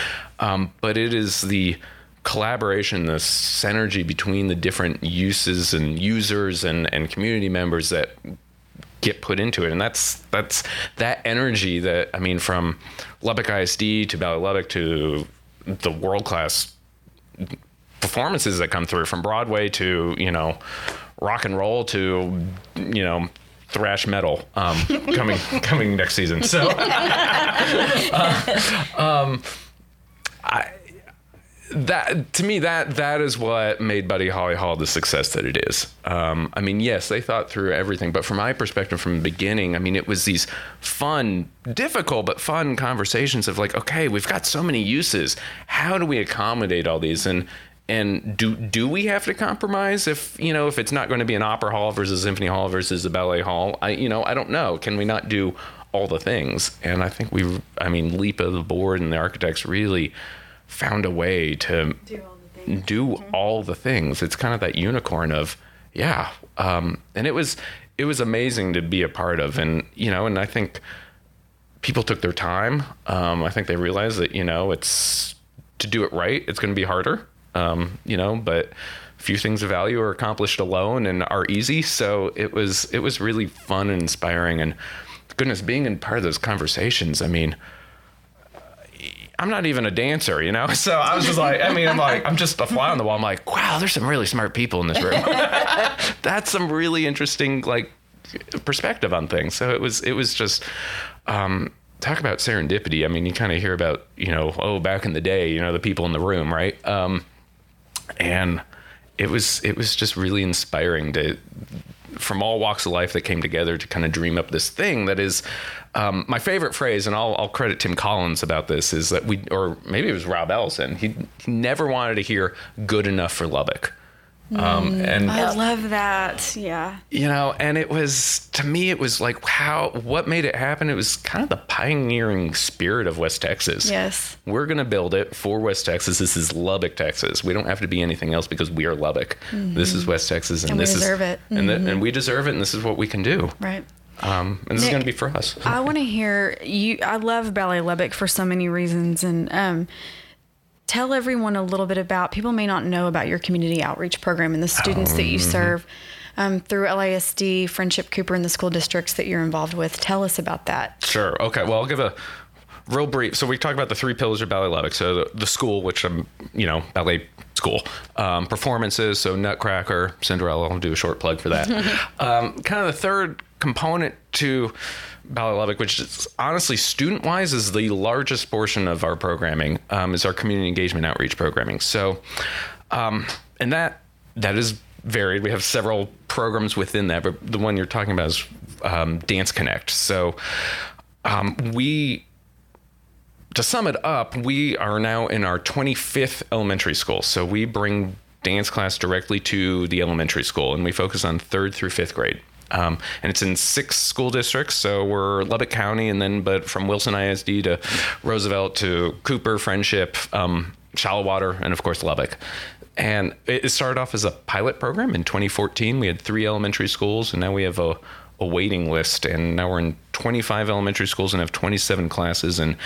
Um, 0.41 0.73
but 0.81 0.97
it 0.97 1.15
is 1.15 1.43
the 1.43 1.77
collaboration, 2.25 3.07
the 3.07 3.15
synergy 3.15 4.07
between 4.07 4.49
the 4.49 4.55
different 4.55 5.03
uses 5.03 5.75
and 5.75 5.99
users 5.99 6.65
and, 6.65 6.93
and 6.93 7.11
community 7.11 7.49
members 7.49 7.91
that 7.91 8.11
get 9.01 9.21
put 9.21 9.39
into 9.39 9.65
it. 9.65 9.71
And 9.71 9.81
that's 9.81 10.15
that's 10.31 10.63
that 10.97 11.21
energy 11.25 11.79
that 11.81 12.09
i 12.15 12.19
mean 12.19 12.39
from 12.39 12.79
lubbock 13.21 13.47
isd 13.47 14.09
to 14.09 14.17
Ballet 14.17 14.41
lubbock 14.41 14.69
to 14.71 15.27
the 15.67 15.91
world 15.91 16.25
class 16.25 16.75
performances 18.01 18.59
that 18.59 18.69
come 18.69 18.87
through 18.87 19.05
from 19.05 19.21
broadway 19.21 19.69
to 19.69 20.15
you 20.19 20.31
know 20.31 20.59
rock 21.21 21.45
and 21.45 21.57
roll 21.57 21.85
to 21.85 22.47
you 22.77 23.03
know 23.03 23.29
thrash 23.75 24.07
metal 24.07 24.49
um, 24.55 24.77
coming 25.15 25.37
coming 25.61 25.97
next 25.97 26.15
season. 26.15 26.43
So 26.43 26.69
uh, 26.79 28.15
um, 28.97 29.43
I, 30.45 30.71
that 31.75 32.33
to 32.35 32.45
me 32.45 32.61
that 32.61 32.97
that 32.97 33.21
is 33.21 33.37
what 33.37 33.81
made 33.81 34.07
Buddy 34.07 34.29
Holly 34.29 34.55
Hall 34.55 34.77
the 34.77 34.87
success 34.87 35.33
that 35.33 35.45
it 35.45 35.67
is. 35.69 35.93
Um, 36.05 36.53
I 36.55 36.61
mean, 36.61 36.81
yes, 36.81 37.09
they 37.09 37.21
thought 37.21 37.51
through 37.51 37.73
everything, 37.73 38.13
but 38.13 38.25
from 38.25 38.37
my 38.37 38.53
perspective, 38.53 39.01
from 39.01 39.17
the 39.17 39.23
beginning, 39.23 39.75
I 39.75 39.79
mean, 39.79 39.97
it 39.97 40.07
was 40.07 40.25
these 40.25 40.47
fun, 40.81 41.51
difficult 41.73 42.27
but 42.27 42.41
fun 42.41 42.77
conversations 42.77 43.49
of 43.49 43.59
like, 43.59 43.75
okay, 43.75 44.09
we've 44.09 44.27
got 44.27 44.47
so 44.47 44.63
many 44.63 44.83
uses. 44.83 45.37
How 45.67 45.99
do 45.99 46.07
we 46.07 46.19
accommodate 46.19 46.87
all 46.87 46.99
these? 46.99 47.27
And 47.27 47.47
and 47.89 48.37
do 48.37 48.55
do 48.57 48.89
we 48.89 49.07
have 49.07 49.25
to 49.25 49.35
compromise 49.35 50.07
if 50.07 50.39
you 50.41 50.53
know 50.53 50.69
if 50.69 50.79
it's 50.79 50.93
not 50.93 51.09
going 51.09 51.21
to 51.21 51.27
be 51.27 51.35
an 51.35 51.43
opera 51.43 51.71
hall 51.71 51.93
versus 51.93 52.21
a 52.21 52.23
symphony 52.23 52.47
hall 52.47 52.69
versus 52.69 53.05
a 53.05 53.11
ballet 53.11 53.41
hall? 53.41 53.79
I 53.83 53.91
you 53.91 54.09
know 54.09 54.25
I 54.25 54.35
don't 54.35 54.51
know. 54.51 54.79
Can 54.79 54.97
we 54.97 55.05
not 55.05 55.29
do 55.29 55.55
all 55.93 56.09
the 56.09 56.19
things? 56.19 56.77
And 56.83 57.03
I 57.03 57.09
think 57.09 57.31
we, 57.31 57.61
I 57.79 57.89
mean, 57.89 58.19
LEPA 58.19 58.51
the 58.51 58.63
board, 58.63 59.01
and 59.01 59.13
the 59.13 59.17
architects 59.17 59.65
really 59.65 60.13
found 60.67 61.05
a 61.05 61.11
way 61.11 61.55
to 61.57 61.95
do 62.05 62.23
all 62.23 62.37
the 62.37 62.61
things. 62.61 62.87
Do 62.87 63.15
all 63.33 63.63
the 63.63 63.75
things. 63.75 64.23
It's 64.23 64.37
kind 64.37 64.55
of 64.55 64.61
that 64.61 64.77
unicorn 64.77 65.33
of, 65.33 65.57
yeah. 65.93 66.31
Um, 66.59 67.01
and 67.15 67.27
it 67.27 67.33
was 67.33 67.57
it 67.97 68.05
was 68.05 68.21
amazing 68.21 68.73
to 68.75 68.83
be 68.83 69.03
a 69.03 69.09
part 69.09 69.41
of, 69.41 69.59
and 69.59 69.85
you 69.95 70.11
know, 70.11 70.27
and 70.27 70.39
I 70.39 70.47
think 70.47 70.81
people 71.81 72.03
took 72.03 72.23
their 72.23 72.33
time. 72.33 72.83
Um, 73.07 73.45
I 73.45 73.51
think 73.51 73.67
they 73.67 73.77
realized 73.77 74.19
that 74.19 74.35
you 74.35 74.45
know 74.45 74.73
it's 74.73 75.35
to 75.79 75.87
do 75.87 76.05
it 76.05 76.13
right. 76.13 76.45
It's 76.49 76.59
going 76.59 76.75
to 76.75 76.79
be 76.79 76.85
harder. 76.85 77.27
Um, 77.55 77.99
you 78.05 78.17
know, 78.17 78.37
but 78.37 78.71
few 79.17 79.37
things 79.39 79.63
of 79.63 79.71
value 79.71 80.01
are 80.01 80.11
accomplished 80.11 80.61
alone 80.61 81.07
and 81.07 81.25
are 81.31 81.47
easy. 81.49 81.83
So 81.83 82.33
it 82.37 82.53
was 82.53 82.87
it 82.93 82.99
was 82.99 83.21
really 83.21 83.47
fun 83.47 83.91
and 83.91 84.03
inspiring, 84.03 84.61
and 84.61 84.75
goodness, 85.37 85.63
being 85.63 85.87
in 85.87 85.99
part 85.99 86.19
of 86.19 86.25
those 86.25 86.39
conversations. 86.39 87.23
I 87.23 87.29
mean 87.29 87.57
I'm 89.45 89.51
not 89.51 89.67
even 89.67 89.85
a 89.85 89.91
dancer, 89.91 90.43
you 90.43 90.53
know? 90.53 90.69
So 90.75 90.93
I 90.99 91.15
was 91.15 91.27
just 91.27 91.39
like, 91.39 91.61
I 91.61 91.71
mean, 91.73 91.87
I'm 91.87 91.99
like, 91.99 92.25
I'm 92.25 92.37
just 92.37 92.59
a 92.61 92.67
fly 92.67 92.91
on 92.91 92.97
the 92.97 93.05
wall. 93.05 93.15
I'm 93.15 93.23
like, 93.23 93.51
wow, 93.51 93.79
there's 93.79 93.93
some 93.93 94.07
really 94.07 94.25
smart 94.25 94.55
people 94.55 94.81
in 94.81 94.87
this 94.87 95.03
room. 95.03 95.23
That's 96.23 96.51
some 96.51 96.73
really 96.73 97.07
interesting, 97.07 97.61
like, 97.61 97.93
perspective 98.65 99.13
on 99.13 99.29
things. 99.29 99.55
So 99.55 99.71
it 99.71 99.83
was, 99.83 100.01
it 100.01 100.13
was 100.13 100.33
just, 100.33 100.65
um, 101.27 101.73
talk 102.01 102.21
about 102.21 102.39
serendipity. 102.39 103.05
I 103.05 103.09
mean, 103.09 103.27
you 103.27 103.35
kind 103.35 103.53
of 103.53 103.61
hear 103.61 103.75
about, 103.75 104.07
you 104.17 104.31
know, 104.31 104.55
oh, 104.59 104.81
back 104.81 105.05
in 105.05 105.13
the 105.13 105.21
day, 105.21 105.53
you 105.53 105.61
know, 105.61 105.73
the 105.73 105.79
people 105.79 106.07
in 106.07 106.13
the 106.13 106.21
room, 106.21 106.53
right? 106.53 106.77
Um, 106.87 107.25
and 108.17 108.63
it 109.19 109.29
was, 109.29 109.63
it 109.63 109.77
was 109.77 109.95
just 109.95 110.17
really 110.17 110.43
inspiring 110.43 111.13
to, 111.13 111.37
from 112.19 112.43
all 112.43 112.59
walks 112.59 112.87
of 112.87 112.93
life 112.93 113.13
that 113.13 113.23
came 113.23 113.41
together 113.43 113.77
to 113.77 113.87
kind 113.87 114.05
of 114.05 114.13
dream 114.13 114.39
up 114.39 114.51
this 114.51 114.71
thing 114.71 115.07
that 115.07 115.19
is 115.19 115.43
um, 115.95 116.25
my 116.27 116.39
favorite 116.39 116.75
phrase, 116.75 117.07
and 117.07 117.15
I'll, 117.15 117.37
I'll, 117.39 117.49
credit 117.49 117.79
Tim 117.79 117.95
Collins 117.95 118.43
about 118.43 118.67
this, 118.67 118.93
is 118.93 119.11
that 119.11 119.27
we, 119.27 119.45
or 119.51 119.77
maybe 119.87 120.09
it 120.09 120.13
was 120.13 120.27
Rob 120.27 120.51
Ellison, 120.51 120.97
he, 120.97 121.15
he 121.39 121.51
never 121.51 121.87
wanted 121.87 122.17
to 122.17 122.23
hear 122.23 122.57
good 122.87 123.07
enough 123.07 123.33
for 123.33 123.47
Lubbock. 123.47 123.93
Um, 124.57 125.01
and 125.01 125.31
I 125.31 125.55
love 125.55 125.91
that. 125.91 126.57
Yeah. 126.57 126.99
You 127.11 127.29
know, 127.29 127.55
and 127.59 127.77
it 127.77 127.91
was, 127.91 128.49
to 128.53 128.67
me, 128.67 128.91
it 128.91 128.99
was 128.99 129.21
like, 129.21 129.45
how, 129.45 129.91
what 129.91 130.29
made 130.29 130.45
it 130.45 130.55
happen? 130.55 130.91
It 130.91 130.95
was 130.95 131.17
kind 131.17 131.43
of 131.43 131.49
the 131.49 131.57
pioneering 131.57 132.55
spirit 132.55 133.07
of 133.07 133.19
West 133.19 133.43
Texas. 133.43 133.91
Yes. 133.91 134.37
We're 134.47 134.67
going 134.67 134.79
to 134.79 134.85
build 134.85 135.15
it 135.15 135.35
for 135.35 135.61
West 135.61 135.87
Texas. 135.87 136.19
This 136.19 136.37
is 136.37 136.53
Lubbock, 136.53 136.97
Texas. 136.97 137.43
We 137.43 137.53
don't 137.53 137.67
have 137.67 137.81
to 137.81 137.89
be 137.89 138.03
anything 138.03 138.35
else 138.35 138.47
because 138.47 138.71
we 138.71 138.87
are 138.87 138.95
Lubbock. 138.95 139.39
Mm-hmm. 139.51 139.75
This 139.75 139.93
is 139.93 140.07
West 140.07 140.29
Texas. 140.29 140.63
And, 140.63 140.73
and 140.73 140.81
this 140.81 140.95
we 140.95 141.01
deserve 141.01 141.21
is, 141.21 141.29
it. 141.29 141.39
Mm-hmm. 141.39 141.57
And, 141.57 141.69
the, 141.69 141.91
and 141.93 142.03
we 142.03 142.11
deserve 142.11 142.47
it. 142.47 142.51
And 142.51 142.61
this 142.61 142.75
is 142.75 142.83
what 142.85 142.97
we 142.97 143.07
can 143.07 143.23
do. 143.23 143.51
Right. 143.61 143.85
Um, 144.21 144.65
and 144.69 144.79
this 144.79 144.85
Nick, 144.85 144.89
is 144.89 144.91
going 144.91 145.01
to 145.01 145.07
be 145.07 145.13
for 145.13 145.29
us. 145.37 145.59
I 145.67 145.81
want 145.81 145.97
to 145.97 146.05
hear 146.05 146.57
you. 146.63 146.99
I 147.03 147.17
love 147.17 147.53
Ballet 147.53 147.81
Lubbock 147.81 148.15
for 148.15 148.29
so 148.29 148.45
many 148.45 148.69
reasons, 148.69 149.25
and 149.25 149.53
um, 149.53 149.89
tell 150.95 151.13
everyone 151.13 151.57
a 151.57 151.63
little 151.63 151.87
bit 151.87 151.99
about. 151.99 152.31
People 152.31 152.53
may 152.53 152.69
not 152.69 152.85
know 152.85 153.09
about 153.09 153.27
your 153.27 153.41
community 153.41 153.83
outreach 153.83 154.21
program 154.21 154.55
and 154.55 154.63
the 154.63 154.69
students 154.69 155.11
um, 155.11 155.17
that 155.17 155.25
you 155.25 155.41
serve 155.41 155.85
um, 156.37 156.61
through 156.61 156.87
LISD, 156.87 157.69
Friendship 157.69 158.13
Cooper, 158.13 158.33
and 158.33 158.45
the 158.45 158.49
school 158.49 158.71
districts 158.71 159.15
that 159.15 159.27
you're 159.27 159.43
involved 159.43 159.75
with. 159.75 159.99
Tell 159.99 160.23
us 160.23 160.39
about 160.39 160.67
that. 160.67 161.05
Sure. 161.05 161.37
Okay. 161.43 161.65
Well, 161.65 161.75
I'll 161.75 161.87
give 161.87 161.99
a 161.99 162.15
real 162.89 163.09
brief. 163.09 163.35
So 163.35 163.45
we 163.45 163.59
talked 163.59 163.75
about 163.75 163.89
the 163.89 163.97
three 163.97 164.15
pillars 164.15 164.41
of 164.41 164.49
Ballet 164.49 164.69
Lubbock. 164.69 164.95
So 164.95 165.17
the, 165.17 165.31
the 165.35 165.49
school, 165.49 165.83
which 165.83 166.05
I'm, 166.05 166.29
you 166.53 166.67
know, 166.67 166.85
ballet 166.95 167.27
school. 167.57 167.83
Um, 168.15 168.47
performances, 168.47 169.19
so 169.19 169.35
Nutcracker, 169.35 170.15
Cinderella. 170.21 170.69
I'll 170.69 170.79
do 170.79 170.93
a 170.93 170.97
short 170.97 171.19
plug 171.19 171.41
for 171.41 171.49
that. 171.49 171.69
um, 172.21 172.57
kind 172.59 172.87
of 172.87 172.87
the 172.87 173.01
third 173.01 173.43
component 173.59 174.15
to 174.33 174.73
Lubbock, 175.33 175.79
which 175.79 176.01
is 176.01 176.29
honestly 176.39 176.77
student 176.77 177.25
wise 177.25 177.53
is 177.53 177.73
the 177.73 177.91
largest 177.91 178.51
portion 178.51 178.87
of 178.89 179.05
our 179.05 179.17
programming, 179.17 179.79
um, 179.91 180.15
is 180.15 180.25
our 180.25 180.33
community 180.33 180.69
engagement 180.69 181.07
outreach 181.07 181.37
programming. 181.37 181.81
So, 181.81 182.21
um, 182.91 183.27
and 183.61 183.73
that 183.73 184.03
that 184.37 184.57
is 184.57 184.73
varied. 185.05 185.43
We 185.43 185.51
have 185.51 185.63
several 185.63 186.09
programs 186.29 186.77
within 186.77 187.09
that, 187.09 187.23
but 187.23 187.47
the 187.47 187.59
one 187.59 187.77
you're 187.77 187.87
talking 187.87 188.13
about 188.13 188.27
is 188.29 188.45
um, 188.83 189.19
Dance 189.21 189.53
Connect. 189.53 189.91
So 189.91 190.37
um, 191.25 191.57
we 191.73 192.27
to 193.55 193.63
sum 193.63 193.87
it 193.87 193.97
up, 194.05 194.37
we 194.37 194.77
are 194.79 194.99
now 194.99 195.29
in 195.29 195.45
our 195.45 195.59
25th 195.61 196.43
elementary 196.51 196.95
school. 196.95 197.23
So 197.23 197.45
we 197.45 197.65
bring 197.65 198.17
dance 198.43 198.69
class 198.69 198.99
directly 198.99 199.41
to 199.41 199.87
the 199.89 200.03
elementary 200.03 200.45
school, 200.45 200.75
and 200.75 200.85
we 200.85 200.93
focus 200.93 201.25
on 201.25 201.39
third 201.39 201.75
through 201.75 201.91
fifth 201.91 202.15
grade. 202.15 202.41
Um, 202.71 202.99
and 203.23 203.31
it's 203.31 203.43
in 203.43 203.57
six 203.57 203.97
school 203.99 204.31
districts. 204.31 204.75
So 204.75 205.05
we're 205.05 205.45
Lubbock 205.45 205.71
County, 205.71 206.09
and 206.09 206.21
then 206.21 206.43
but 206.43 206.65
from 206.69 206.89
Wilson 206.89 207.15
ISD 207.15 207.65
to 207.65 207.79
Roosevelt 208.23 208.77
to 208.77 209.15
Cooper, 209.23 209.59
Friendship, 209.59 210.17
um, 210.33 210.73
Shallow 210.97 211.23
Water, 211.23 211.53
and 211.53 211.73
of 211.73 211.83
course 211.83 212.03
Lubbock. 212.03 212.39
and 212.97 213.35
it 213.47 213.71
started 213.71 214.01
off 214.01 214.15
as 214.15 214.25
a 214.25 214.31
pilot 214.31 214.79
program 214.79 215.15
in 215.15 215.25
2014. 215.25 215.99
We 215.99 216.07
had 216.07 216.21
three 216.21 216.47
elementary 216.47 216.89
schools, 216.89 217.33
and 217.33 217.41
now 217.41 217.53
we 217.53 217.65
have 217.65 217.79
a, 217.81 217.97
a 218.39 218.47
waiting 218.47 218.89
list. 218.91 219.27
And 219.27 219.57
now 219.57 219.69
we're 219.71 219.81
in 219.81 219.97
25 220.13 220.71
elementary 220.71 221.09
schools 221.09 221.35
and 221.35 221.41
have 221.41 221.51
27 221.51 222.09
classes 222.09 222.61
and 222.61 222.77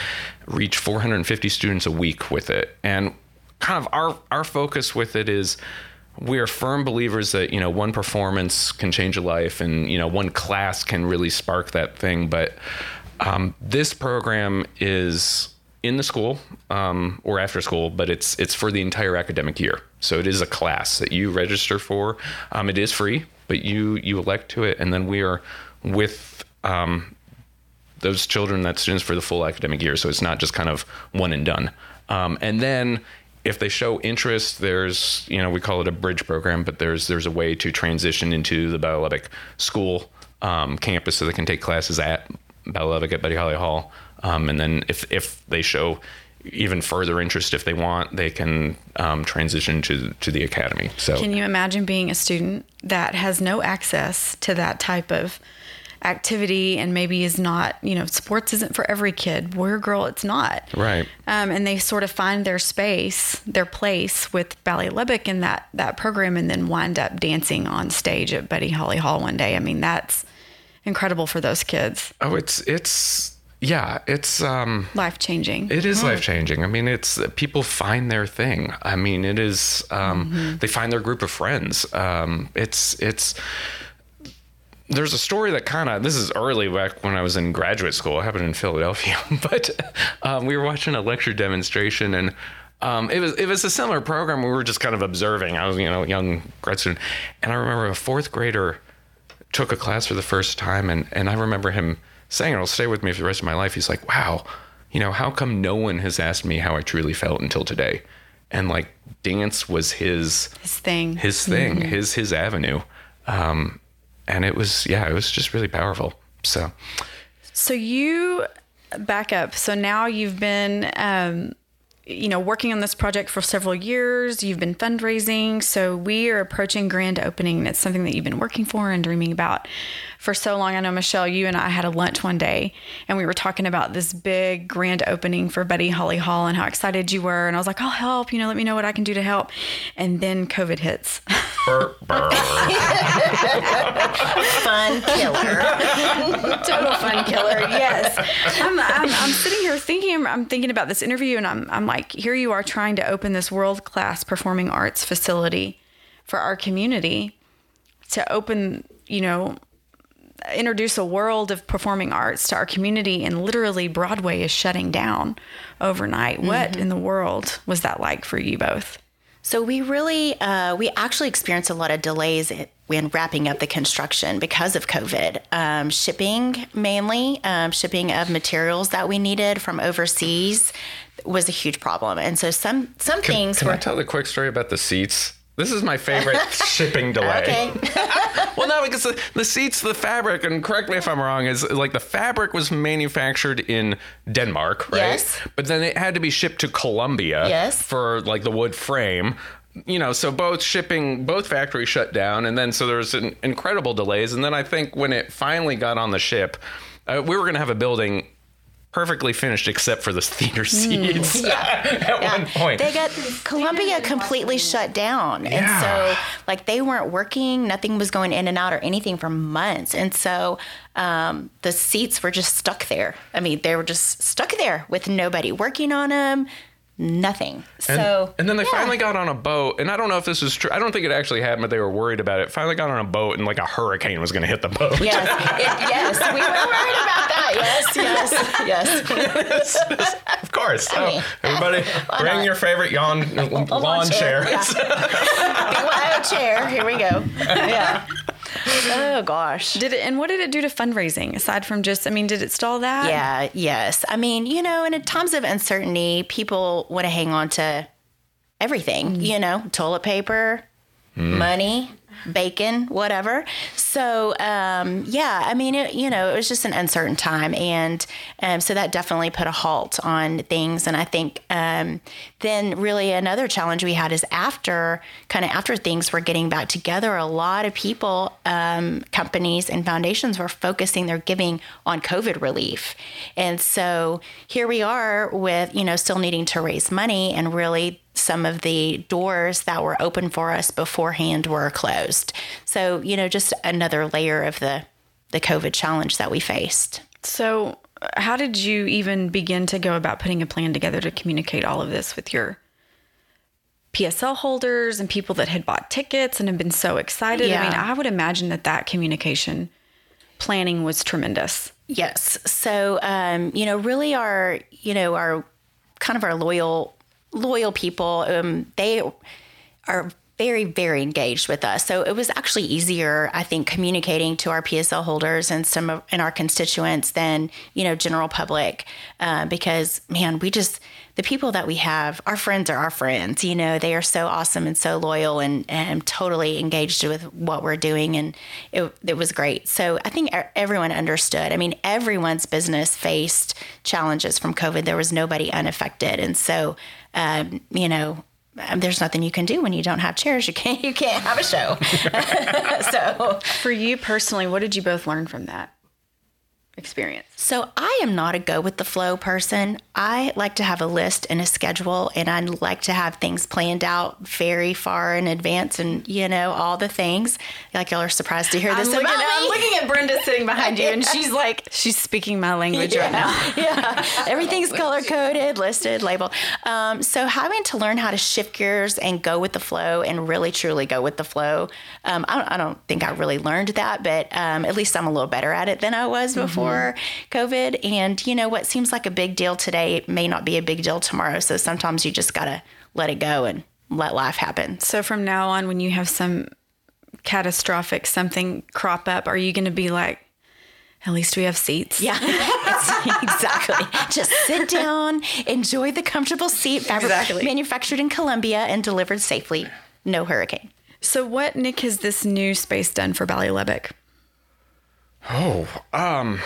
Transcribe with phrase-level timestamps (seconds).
[0.46, 2.76] reach 450 students a week with it.
[2.82, 3.12] And
[3.60, 5.56] kind of our our focus with it is
[6.20, 9.98] we are firm believers that you know one performance can change a life and you
[9.98, 12.28] know one class can really spark that thing.
[12.28, 12.54] But
[13.20, 15.48] um, this program is
[15.82, 16.38] in the school
[16.70, 19.80] um, or after school but it's it's for the entire academic year.
[20.00, 22.16] So it is a class that you register for.
[22.52, 24.78] Um, it is free but you you elect to it.
[24.78, 25.42] And then we are
[25.82, 27.16] with um,
[28.00, 29.96] those children that students for the full academic year.
[29.96, 31.72] So it's not just kind of one and done.
[32.08, 33.00] Um, and then
[33.48, 37.06] if they show interest, there's you know we call it a bridge program, but there's
[37.06, 40.10] there's a way to transition into the Lubbock school
[40.42, 42.30] um, campus so they can take classes at
[42.66, 43.90] Lubbock at Buddy Holly Hall,
[44.22, 46.00] um, and then if if they show
[46.44, 50.90] even further interest if they want they can um, transition to to the academy.
[50.96, 55.40] So Can you imagine being a student that has no access to that type of
[56.02, 59.50] activity and maybe is not, you know, sports isn't for every kid.
[59.50, 60.62] Boy or girl, it's not.
[60.76, 61.06] Right.
[61.26, 65.68] Um, and they sort of find their space, their place with Ballet Lubbock in that
[65.74, 69.56] that program, and then wind up dancing on stage at Buddy Holly Hall one day.
[69.56, 70.24] I mean, that's
[70.84, 72.14] incredible for those kids.
[72.20, 75.70] oh it's it's yeah it's um Life changing.
[75.70, 76.62] It is life changing.
[76.62, 78.72] I mean, it's people find their thing.
[78.82, 79.84] I mean, it is.
[79.90, 81.92] Um, They find their group of friends.
[81.92, 83.34] Um, it's it's.
[84.88, 87.94] There's a story that kind of this is early back when I was in graduate
[87.94, 88.20] school.
[88.20, 89.70] It happened in Philadelphia, but
[90.22, 92.34] um, we were watching a lecture demonstration and.
[92.80, 94.40] Um, it was it was a similar program.
[94.40, 95.56] We were just kind of observing.
[95.56, 97.00] I was you know a young grad student,
[97.42, 98.78] and I remember a fourth grader
[99.52, 101.98] took a class for the first time and and I remember him
[102.28, 103.74] saying it'll stay with me for the rest of my life.
[103.74, 104.44] He's like, "Wow,
[104.92, 108.02] you know, how come no one has asked me how I truly felt until today?"
[108.52, 108.86] And like
[109.24, 111.16] dance was his His thing.
[111.16, 112.82] his thing, his his avenue.
[113.26, 113.80] Um
[114.28, 116.14] and it was yeah, it was just really powerful.
[116.44, 116.70] So,
[117.52, 118.46] So you
[118.98, 119.54] back up.
[119.54, 121.52] So now you've been, um,
[122.08, 124.42] you know, working on this project for several years.
[124.42, 125.62] You've been fundraising.
[125.62, 129.04] So we are approaching grand opening, and it's something that you've been working for and
[129.04, 129.68] dreaming about
[130.18, 130.74] for so long.
[130.74, 132.72] I know Michelle, you and I had a lunch one day,
[133.08, 136.66] and we were talking about this big grand opening for Buddy Holly Hall and how
[136.66, 137.46] excited you were.
[137.46, 138.32] And I was like, I'll help.
[138.32, 139.50] You know, let me know what I can do to help.
[139.96, 141.20] And then COVID hits.
[141.66, 142.30] burr, burr.
[144.62, 145.62] Fun killer.
[146.64, 147.60] total fun killer.
[147.68, 148.16] Yes,
[148.60, 150.26] I'm, I'm, I'm sitting here thinking.
[150.26, 153.32] I'm thinking about this interview, and I'm I'm like, here you are trying to open
[153.32, 155.80] this world class performing arts facility
[156.24, 157.38] for our community
[158.10, 159.56] to open, you know,
[160.54, 165.36] introduce a world of performing arts to our community, and literally Broadway is shutting down
[165.80, 166.42] overnight.
[166.42, 168.98] What in the world was that like for you both?
[169.42, 172.52] So we really, uh, we actually experienced a lot of delays
[172.86, 175.40] when wrapping up the construction because of COVID.
[175.52, 180.72] Um, shipping mainly, um, shipping of materials that we needed from overseas
[181.24, 183.74] was a huge problem, and so some some Can, things can were.
[183.74, 185.34] I tell the quick story about the seats?
[185.56, 187.42] This is my favorite shipping delay.
[187.42, 187.72] Okay.
[188.56, 191.62] Well, no, because the, the seats, the fabric, and correct me if I'm wrong, is
[191.70, 193.96] like the fabric was manufactured in
[194.32, 194.98] Denmark, right?
[195.12, 195.38] Yes.
[195.54, 197.80] But then it had to be shipped to Colombia Yes.
[197.80, 199.36] for like the wood frame.
[199.86, 203.36] You know, so both shipping, both factories shut down, and then so there was an
[203.44, 204.32] incredible delays.
[204.32, 206.56] And then I think when it finally got on the ship,
[207.06, 208.26] uh, we were going to have a building
[208.92, 212.78] perfectly finished except for the theater seats at one point.
[212.80, 213.10] They got
[213.44, 215.46] Colombia completely shut down.
[215.46, 219.28] And so like they weren't working, nothing was going in and out or anything for
[219.28, 219.94] months.
[219.94, 220.58] And so
[220.96, 223.14] um, the seats were just stuck there.
[223.34, 226.46] I mean, they were just stuck there with nobody working on them,
[226.98, 227.62] nothing.
[227.88, 228.70] And, so and then they yeah.
[228.70, 230.70] finally got on a boat, and I don't know if this was true.
[230.72, 232.50] I don't think it actually happened, but they were worried about it.
[232.50, 235.00] Finally got on a boat, and like a hurricane was going to hit the boat.
[235.00, 235.28] Yes,
[235.60, 237.52] it, yes, we were worried about that.
[237.54, 237.96] Yes,
[238.66, 239.06] yes,
[239.86, 240.22] yes.
[240.42, 240.88] of course.
[240.88, 241.84] So, mean, oh, everybody,
[242.18, 242.44] bring not?
[242.44, 243.34] your favorite yawn,
[243.68, 244.48] lawn chair.
[244.48, 244.64] Yeah.
[244.74, 246.68] BYO chair.
[246.68, 247.24] Here we go.
[247.38, 248.06] Yeah.
[248.90, 249.74] Oh gosh.
[249.74, 250.00] Did it?
[250.00, 252.06] And what did it do to fundraising aside from just?
[252.06, 253.08] I mean, did it stall that?
[253.08, 254.04] Yeah, yes.
[254.08, 257.88] I mean, you know, in times of uncertainty, people want to hang on to
[258.60, 259.22] everything, mm.
[259.22, 260.64] you know, toilet paper,
[261.16, 261.38] mm.
[261.38, 261.90] money.
[262.30, 263.44] Bacon, whatever.
[263.76, 268.04] So um, yeah, I mean, it, you know, it was just an uncertain time, and
[268.42, 270.86] um, so that definitely put a halt on things.
[270.86, 272.00] And I think um,
[272.40, 276.68] then really another challenge we had is after kind of after things were getting back
[276.68, 282.40] together, a lot of people, um, companies, and foundations were focusing their giving on COVID
[282.40, 282.94] relief,
[283.36, 288.00] and so here we are with you know still needing to raise money and really
[288.18, 292.32] some of the doors that were open for us beforehand were closed.
[292.64, 294.84] So, you know, just another layer of the
[295.30, 297.02] the COVID challenge that we faced.
[297.22, 297.78] So,
[298.16, 301.82] how did you even begin to go about putting a plan together to communicate all
[301.82, 302.58] of this with your
[303.92, 307.48] PSL holders and people that had bought tickets and have been so excited?
[307.48, 307.60] Yeah.
[307.60, 309.68] I mean, I would imagine that that communication
[310.38, 311.72] planning was tremendous.
[311.88, 312.38] Yes.
[312.46, 315.44] So, um, you know, really our, you know, our
[315.98, 316.94] kind of our loyal
[317.32, 319.02] loyal people, um, they
[319.86, 321.84] are very, very engaged with us.
[321.84, 326.02] So it was actually easier, I think, communicating to our PSL holders and some of
[326.12, 328.86] and our constituents than you know general public,
[329.18, 330.80] uh, because man, we just
[331.16, 333.42] the people that we have, our friends are our friends.
[333.42, 337.64] You know, they are so awesome and so loyal and and totally engaged with what
[337.64, 338.36] we're doing, and
[338.70, 339.66] it it was great.
[339.66, 341.52] So I think everyone understood.
[341.52, 344.84] I mean, everyone's business faced challenges from COVID.
[344.84, 346.76] There was nobody unaffected, and so
[347.12, 348.22] um, you know
[348.68, 350.46] Um, there's nothing you can do when you don't have chairs.
[350.48, 351.76] You can't you can't have a show.
[352.90, 355.74] so For you personally, what did you both learn from that
[356.88, 357.28] experience?
[357.40, 359.78] so I am not a go with the flow person.
[359.94, 363.46] I like to have a list and a schedule, and I like to have things
[363.46, 367.38] planned out very far in advance, and you know all the things.
[367.72, 370.80] Like y'all are surprised to hear this I'm looking, I'm looking at Brenda sitting behind
[370.80, 373.28] you, and she's like, she's speaking my language right now.
[373.56, 376.32] yeah, everything's color coded, listed, labeled.
[376.64, 380.28] Um, so having to learn how to shift gears and go with the flow and
[380.28, 381.68] really truly go with the flow.
[382.04, 385.06] Um, I, don't, I don't think I really learned that, but um, at least I'm
[385.06, 386.77] a little better at it than I was before
[387.30, 387.84] COVID.
[387.84, 390.82] And you know what seems like a big deal today may not be a big
[390.82, 391.40] deal tomorrow.
[391.40, 392.62] So sometimes you just gotta
[392.94, 394.78] let it go and let life happen.
[394.80, 396.48] So from now on, when you have some
[397.24, 400.18] catastrophic something crop up, are you going to be like,
[401.06, 402.00] at least we have seats?
[402.00, 402.18] Yeah,
[403.22, 403.86] exactly.
[404.10, 407.44] Just sit down, enjoy the comfortable seat, fabri- Exactly.
[407.44, 409.66] manufactured in Colombia and delivered safely.
[410.04, 410.70] No hurricane.
[411.00, 413.92] So what, Nick, has this new space done for Ballet Lubbock?
[415.30, 416.40] Oh, um,